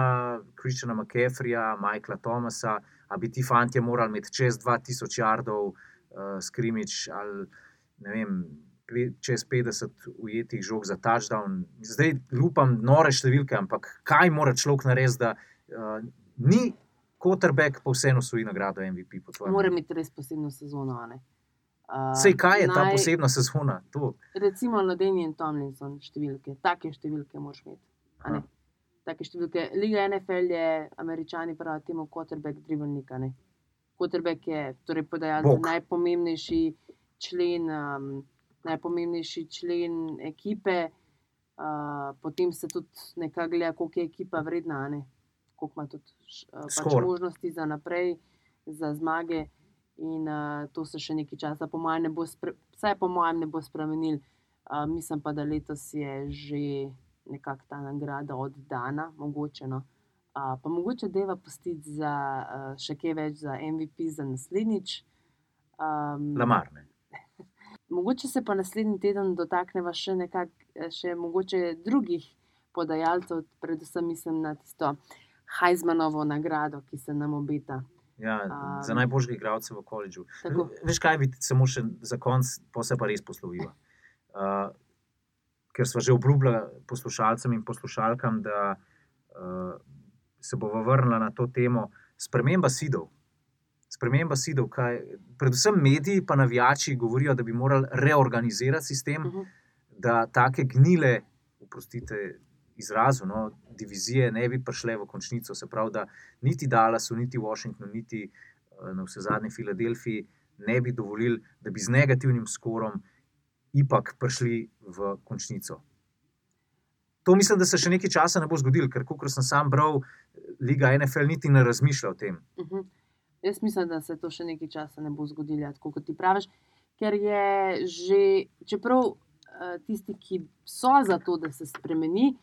Christiana 0.60 0.94
McCaffreyja, 0.94 1.76
Michaela 1.76 2.16
Thomasa, 2.22 2.78
a 3.10 3.18
bi 3.18 3.30
ti 3.30 3.42
fanti 3.42 3.80
morali 3.82 4.14
imeti 4.14 4.32
čez 4.32 4.58
2000 4.62 5.18
jardov 5.18 5.70
uh, 5.70 5.74
skrimič 6.40 7.08
ali 7.12 7.46
ne 8.00 8.10
vem, 8.14 8.44
čez 9.20 9.44
50 9.44 10.08
ujetih 10.18 10.62
žog 10.62 10.86
za 10.86 10.96
touchdown. 10.96 11.64
Zdaj 11.84 12.14
lupam 12.32 12.78
nore 12.82 13.12
številke, 13.14 13.54
ampak 13.58 13.86
kaj 14.08 14.30
mora 14.34 14.54
človek 14.56 14.86
narediti, 14.88 15.20
da 15.20 15.34
uh, 15.34 15.98
ni 16.38 16.72
quarterback, 17.20 17.82
pa 17.84 17.92
vseeno 17.92 18.22
svoji 18.22 18.46
nagrado 18.48 18.80
MVP. 18.80 19.20
Mora 19.46 19.68
imeti 19.68 19.94
res 19.94 20.10
posebno 20.10 20.50
sezono. 20.50 20.96
Uh, 21.06 22.14
Sej 22.16 22.34
kaj 22.38 22.62
je 22.62 22.70
ta 22.70 22.86
naj- 22.86 22.96
posebna 22.96 23.28
sezona? 23.28 23.82
To. 23.92 24.14
Recimo 24.34 24.82
Ladenijan 24.82 25.34
Tomlinson 25.34 25.98
številke, 26.00 26.56
take 26.62 26.92
številke 26.94 27.38
moraš 27.38 27.62
imeti. 27.66 27.86
Take 29.10 29.26
številke. 29.26 29.64
Liga 29.74 30.04
NFL 30.06 30.52
je, 30.54 30.66
američani 31.02 31.56
pravijo 31.58 31.82
temu 31.88 32.06
quarterback 32.06 32.60
drivelnika. 32.62 33.18
ne. 33.18 33.32
Quarterback 33.98 34.46
je 34.46 34.60
torej 34.86 35.02
podajalec 35.10 35.58
najpomembnejši 35.64 36.60
člen, 37.18 37.66
um, 37.66 38.06
najpomembnejši 38.64 39.42
člen 39.50 40.20
ekipe. 40.22 40.92
Uh, 41.60 42.14
potem 42.22 42.52
se 42.52 42.70
tudi 42.70 42.86
nekaj 43.20 43.50
gleda, 43.50 43.72
koliko 43.72 44.00
je 44.00 44.06
ekipa 44.06 44.40
vredna, 44.46 44.88
ne? 44.88 45.02
koliko 45.56 45.80
ima 45.80 45.88
tudi 45.90 46.14
uh, 46.54 46.70
pač 46.70 46.94
možnosti 47.02 47.50
za 47.50 47.66
naprej, 47.66 48.14
za 48.66 48.94
zmage. 48.94 49.48
In 49.98 50.22
uh, 50.30 50.70
to 50.72 50.86
se 50.86 51.02
še 51.02 51.18
nekaj 51.18 51.36
časa, 51.36 51.66
po 51.66 51.82
mojem, 51.82 52.06
ne 52.06 52.14
bo, 52.14 52.24
spre, 52.24 52.54
vsaj 52.78 52.94
po 52.96 53.10
mojem, 53.10 53.42
ne 53.42 53.50
bo 53.50 53.60
spremenil. 53.60 54.22
Uh, 54.70 54.86
mislim 54.86 55.20
pa, 55.20 55.34
da 55.34 55.44
letos 55.44 55.90
je 55.92 56.14
že 56.30 56.62
nekako 57.30 57.64
ta 57.68 57.80
nagrada 57.80 58.36
oddana, 58.36 59.12
mogoče. 59.16 59.68
No. 59.68 59.82
Uh, 60.34 60.54
pa 60.62 60.68
mogoče 60.68 61.08
deva 61.08 61.36
pustiti 61.36 61.96
za 61.98 62.14
uh, 62.14 62.66
še 62.78 62.94
kaj 62.98 63.14
več 63.18 63.40
za 63.44 63.56
MVP 63.58 64.10
za 64.14 64.26
naslednjič. 64.28 65.00
Um, 65.80 66.34
Lamar. 66.38 66.68
Ne? 66.72 66.86
Mogoče 67.96 68.28
se 68.28 68.44
pa 68.44 68.54
naslednji 68.54 69.00
teden 69.02 69.34
dotakneva 69.34 69.92
še 69.96 70.14
nekako, 70.14 70.52
še 70.94 71.16
mogoče 71.18 71.62
drugih 71.84 72.28
podajalcev, 72.74 73.42
predvsem 73.60 74.06
mislim 74.06 74.42
na 74.44 74.54
tisto 74.54 74.94
Heizmanovo 75.58 76.24
nagrado, 76.24 76.84
ki 76.90 76.98
se 76.98 77.14
nam 77.14 77.34
obeta. 77.34 77.82
Ja, 78.20 78.36
Um, 78.44 78.82
za 78.84 78.94
najboljšega 78.94 79.34
igralca 79.34 79.74
v 79.74 79.82
koledžu. 79.82 80.26
Veš 80.84 80.98
kaj, 81.00 81.18
bi 81.18 81.30
samo 81.40 81.66
še 81.66 81.86
za 82.04 82.18
konec, 82.20 82.50
pa 82.72 82.84
se 82.84 82.96
pa 83.00 83.08
res 83.08 83.24
posloviva. 83.24 83.72
Uh, 84.36 84.68
ker 85.80 85.88
smo 85.88 86.00
že 86.00 86.12
obljubljali 86.12 86.84
poslušalcem 86.86 87.52
in 87.52 87.64
poslušalkam, 87.64 88.42
da 88.42 88.74
uh, 88.76 89.80
se 90.40 90.56
bomo 90.56 90.82
vrnili 90.84 91.20
na 91.20 91.30
to 91.30 91.46
temo. 91.46 91.88
Sprememba 92.20 92.68
sidov. 92.68 93.08
Sprememba 93.88 94.36
sidov, 94.36 94.68
kaj, 94.68 95.00
predvsem 95.40 95.80
mediji, 95.80 96.26
pa 96.26 96.36
navijači 96.36 96.96
govorijo, 96.96 97.34
da 97.34 97.42
bi 97.42 97.52
morali 97.52 97.88
reorganizirati 97.92 98.86
sistem, 98.86 99.26
Uh 99.26 99.32
-huh. 99.32 99.46
da 99.98 100.26
take 100.26 100.64
gnile, 100.64 101.20
oprostite 101.60 102.38
izrazu, 102.76 103.26
no, 103.26 103.58
divizije 103.78 104.32
ne 104.32 104.48
bi 104.48 104.64
prišle 104.64 104.96
v 104.96 105.06
končnico. 105.06 105.54
Se 105.54 105.66
pravi, 105.66 105.90
da 105.92 106.06
niti 106.40 106.66
Dallasu, 106.66 107.16
niti 107.16 107.38
Washingtonu, 107.38 107.92
niti 107.92 108.22
eh, 108.24 108.94
na 108.94 109.02
vse 109.02 109.20
zadnje 109.20 109.50
Filadelfiji 109.50 110.26
ne 110.58 110.80
bi 110.80 110.92
dovolili, 110.92 111.42
da 111.60 111.70
bi 111.70 111.80
z 111.80 111.88
negativnim 111.88 112.46
skorom 112.46 113.02
ipak 113.72 114.14
prišli 114.18 114.68
v 114.86 115.16
končnico. 115.24 115.80
To 117.22 117.34
mislim, 117.34 117.58
da 117.58 117.66
se 117.68 117.78
še 117.78 117.90
nekaj 117.92 118.10
časa 118.10 118.40
ne 118.40 118.48
bo 118.48 118.56
zgodilo, 118.56 118.88
ker, 118.88 119.04
kot 119.04 119.28
sem 119.30 119.44
sam 119.44 119.70
bral, 119.70 120.00
Liga 120.60 120.90
NFL 120.96 121.28
niti 121.28 121.50
ne 121.52 121.62
razmišlja 121.64 122.10
o 122.10 122.14
tem. 122.14 122.40
Uh 122.56 122.66
-huh. 122.66 122.84
Jaz 123.42 123.62
mislim, 123.62 123.88
da 123.88 124.00
se 124.00 124.16
to 124.16 124.30
še 124.30 124.44
nekaj 124.44 124.68
časa 124.68 125.00
ne 125.00 125.10
bo 125.10 125.26
zgodilo, 125.26 125.72
tako 125.72 125.92
kot 125.92 126.04
ti 126.04 126.14
praviš, 126.14 126.48
ker 126.98 127.14
je 127.14 127.86
že, 127.86 128.44
čeprav 128.66 128.98
uh, 128.98 129.16
tisti, 129.86 130.14
ki 130.14 130.42
so 130.64 130.92
za 131.06 131.18
to, 131.18 131.36
da 131.36 131.52
se 131.52 131.66
spremeni, 131.66 132.36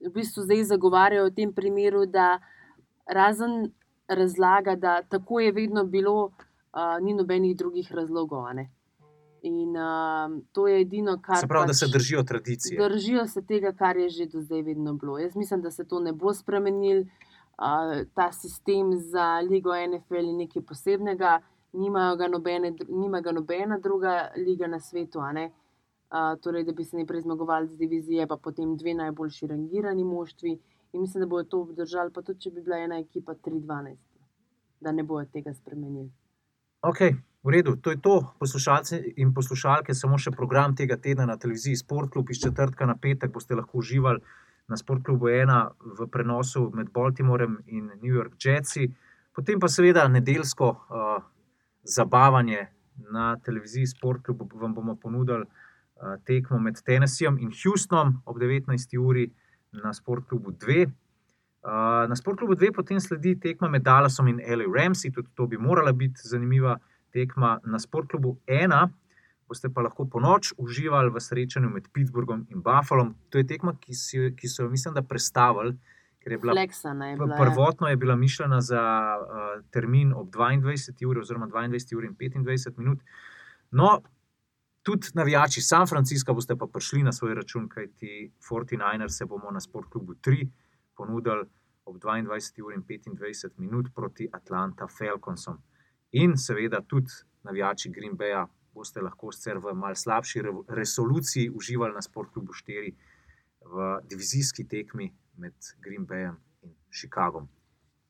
v 0.00 0.10
bistvu 0.14 0.42
zdaj 0.42 0.64
zagovarjajo 0.64 1.28
v 1.30 1.34
tem 1.34 1.52
primeru, 1.52 2.06
da 2.06 2.40
razen 3.06 3.70
razlaga, 4.08 4.74
da 4.76 5.02
tako 5.02 5.40
je 5.40 5.52
vedno 5.52 5.84
bilo, 5.84 6.24
uh, 6.24 6.98
ni 7.00 7.14
nobenih 7.14 7.56
drugih 7.56 7.92
razlogov. 7.92 8.54
ne. 8.54 8.70
In 9.44 9.76
uh, 9.76 10.42
to 10.52 10.66
je 10.68 10.80
edino, 10.80 11.18
kar. 11.22 11.36
Se 11.36 11.46
pravi, 11.46 11.68
da 11.68 11.74
pač 11.74 11.82
se 11.82 11.88
držijo 11.92 12.22
tradicije. 12.24 12.78
Držijo 12.80 13.26
se 13.28 13.42
tega, 13.44 13.74
kar 13.76 13.96
je 13.96 14.08
že 14.08 14.26
do 14.32 14.40
zdaj 14.40 14.62
vedno 14.62 14.94
bilo. 14.94 15.18
Jaz 15.18 15.36
mislim, 15.36 15.60
da 15.62 15.70
se 15.70 15.84
to 15.84 16.00
ne 16.00 16.12
bo 16.12 16.32
spremenil. 16.32 17.04
Uh, 17.58 18.06
ta 18.14 18.32
sistem 18.32 18.94
za 18.98 19.40
Ligo 19.44 19.76
NFL 19.76 20.24
je 20.24 20.32
nekaj 20.32 20.62
posebnega, 20.62 21.40
Nimajo 21.74 22.16
ga 22.16 22.28
nobene, 22.28 22.72
nima 22.88 23.20
ga 23.20 23.32
nobena 23.32 23.78
druga 23.78 24.30
liga 24.36 24.66
na 24.66 24.80
svetu. 24.80 25.18
Uh, 25.18 26.40
torej, 26.40 26.64
da 26.64 26.72
bi 26.72 26.84
se 26.84 26.96
najprej 26.96 27.20
zmagovalec 27.20 27.76
divizije, 27.76 28.26
pa 28.26 28.36
potem 28.36 28.76
dve 28.76 28.94
najboljši 28.94 29.46
rangirani 29.46 30.04
moštvi. 30.04 30.58
In 30.92 31.00
mislim, 31.00 31.20
da 31.20 31.26
bodo 31.26 31.48
to 31.48 31.60
obdržali, 31.60 32.12
pa 32.12 32.22
tudi 32.22 32.40
če 32.40 32.50
bi 32.50 32.62
bila 32.62 32.78
ena 32.78 32.98
ekipa 32.98 33.34
3-12, 33.34 33.96
da 34.80 34.92
ne 34.92 35.02
bojo 35.02 35.26
tega 35.32 35.54
spremenili. 35.54 36.10
Ok, 36.82 37.00
v 37.44 37.50
redu, 37.50 37.76
to 37.76 37.90
je 37.90 38.00
to, 38.00 38.32
poslušalci 38.40 39.14
in 39.20 39.34
poslušalke, 39.34 39.94
samo 39.94 40.16
še 40.18 40.32
program 40.32 40.72
tega 40.76 40.96
tedna 40.96 41.26
na 41.28 41.36
televiziji 41.36 41.76
Sportklub 41.76 42.30
iz 42.32 42.40
četrtka 42.40 42.86
na 42.88 42.96
petek 42.96 43.32
boste 43.32 43.54
lahko 43.54 43.78
uživali 43.78 44.20
na 44.68 44.76
Sportklubu 44.80 45.28
1 45.28 45.52
v 45.98 46.06
prenosu 46.08 46.70
med 46.74 46.88
Baltimorem 46.92 47.58
in 47.66 47.90
New 48.00 48.14
York 48.14 48.40
Jetsi, 48.40 48.88
potem 49.36 49.60
pa 49.60 49.68
seveda 49.68 50.06
nedeljsko 50.08 50.70
uh, 50.70 51.20
zabavanje 51.84 52.64
na 53.12 53.36
televiziji 53.36 53.92
Sportklub 53.92 54.48
vam 54.54 54.74
bomo 54.74 54.96
ponudili 54.96 55.44
uh, 55.44 56.16
tekmo 56.24 56.58
med 56.58 56.80
Tennesseeom 56.80 57.36
in 57.38 57.52
Houstonom 57.52 58.22
ob 58.24 58.40
19. 58.40 58.96
uri 58.98 59.28
na 59.84 59.92
Sportklubu 59.92 60.56
2. 60.64 60.86
Uh, 61.64 62.08
na 62.08 62.16
Sportklubu 62.16 62.56
2 62.56 62.72
potem 62.72 63.00
sledi 63.00 63.36
tekma 63.40 63.68
med 63.68 63.84
Dallasom 63.84 64.32
in 64.32 64.40
L.A. 64.40 64.64
Ramsey, 64.64 65.12
tudi 65.12 65.28
to 65.36 65.46
bi 65.46 65.60
morala 65.60 65.92
biti 65.92 66.24
zanimiva 66.24 66.78
tekma. 67.14 67.58
Na 67.64 67.78
Sportklubu 67.78 68.36
1 68.50 68.88
boste 69.48 69.68
pa 69.70 69.84
lahko 69.84 70.06
po 70.10 70.20
noč 70.20 70.52
uživali 70.58 71.12
v 71.12 71.20
srečanju 71.20 71.70
med 71.70 71.88
Pittsburghom 71.92 72.46
in 72.50 72.62
Buffalom. 72.64 73.14
To 73.30 73.38
je 73.38 73.46
tekma, 73.46 73.76
ki, 73.80 73.94
si, 73.94 74.22
ki 74.36 74.48
so 74.48 74.64
jo, 74.64 74.70
mislim, 74.72 74.94
da 74.96 75.04
prestavili, 75.04 75.76
ker 76.24 76.34
je 76.34 76.38
bila 76.38 76.56
Fleksana 76.56 77.10
je 77.12 77.18
bila. 77.20 77.36
Prvotno 77.36 77.88
je 77.88 78.00
bila 78.00 78.16
mišljena 78.16 78.60
za 78.64 78.82
uh, 79.20 79.62
termin 79.70 80.12
ob 80.16 80.32
22. 80.32 81.06
uri, 81.06 81.20
oziroma 81.20 81.46
22. 81.52 81.96
uri 81.96 82.10
in 82.10 82.16
25 82.16 82.78
minut. 82.78 83.04
No, 83.70 84.00
tudi 84.82 85.12
navijači 85.14 85.62
San 85.62 85.86
Francisca 85.86 86.32
boste 86.32 86.56
pa 86.56 86.66
prišli 86.66 87.02
na 87.02 87.12
svoj 87.12 87.34
račun, 87.34 87.68
kajti 87.68 88.32
49ers 88.50 89.18
se 89.18 89.24
bomo 89.24 89.50
na 89.50 89.60
Sportklubu 89.60 90.14
3 90.14 90.48
ponudili 90.96 91.44
ob 91.84 91.96
22. 91.96 92.64
uri 92.64 92.74
in 92.80 92.82
25 92.82 93.58
minut 93.58 93.92
proti 93.94 94.28
Atlanta 94.32 94.86
Falconsom. 94.88 95.58
In 96.14 96.36
seveda 96.38 96.80
tudi 96.86 97.10
navijači 97.42 97.90
Green 97.90 98.16
Baya 98.16 98.46
boste 98.74 99.02
lahko 99.02 99.32
sicer 99.32 99.58
v 99.58 99.72
malce 99.74 100.02
slabši 100.02 100.42
re- 100.42 100.52
resoluciji 100.68 101.50
uživali 101.50 101.94
na 101.94 102.02
Sportklubu 102.02 102.52
4 102.52 102.92
v 103.74 103.88
divizijski 104.10 104.68
tekmi 104.68 105.10
med 105.36 105.54
Green 105.82 106.06
Bayem 106.06 106.36
in 106.62 106.74
Chicagom. 106.90 107.48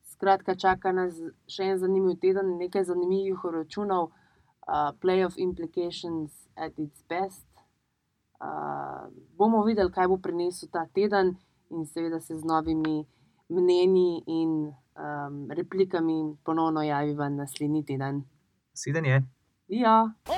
Skratka, 0.03 0.55
čaka 0.55 0.91
nas 0.91 1.17
še 1.49 1.71
en 1.71 1.81
zanimiv 1.81 2.19
teden, 2.21 2.53
nekaj 2.61 2.85
zanimivih 2.91 3.41
računov, 3.57 4.11
uh, 4.11 4.93
playoff 5.01 5.41
implications 5.41 6.45
at 6.55 6.77
its 6.77 7.01
best. 7.09 7.47
Uh, 8.39 9.09
bomo 9.33 9.63
videli, 9.65 9.91
kaj 9.91 10.07
bo 10.13 10.21
prinesel 10.21 10.69
ta 10.69 10.85
teden, 10.93 11.33
in 11.73 11.89
seveda 11.89 12.21
se 12.21 12.37
z 12.37 12.45
novimi 12.45 13.07
mnenji 13.49 14.23
in 14.27 14.75
um, 14.95 15.51
replikami 15.51 16.35
ponovno 16.43 16.83
javiva 16.83 17.29
naslednji 17.29 17.85
teden. 17.85 18.23
Siden 18.73 19.05
je. 19.05 19.23
Ja. 19.67 20.11
Oh, 20.27 20.35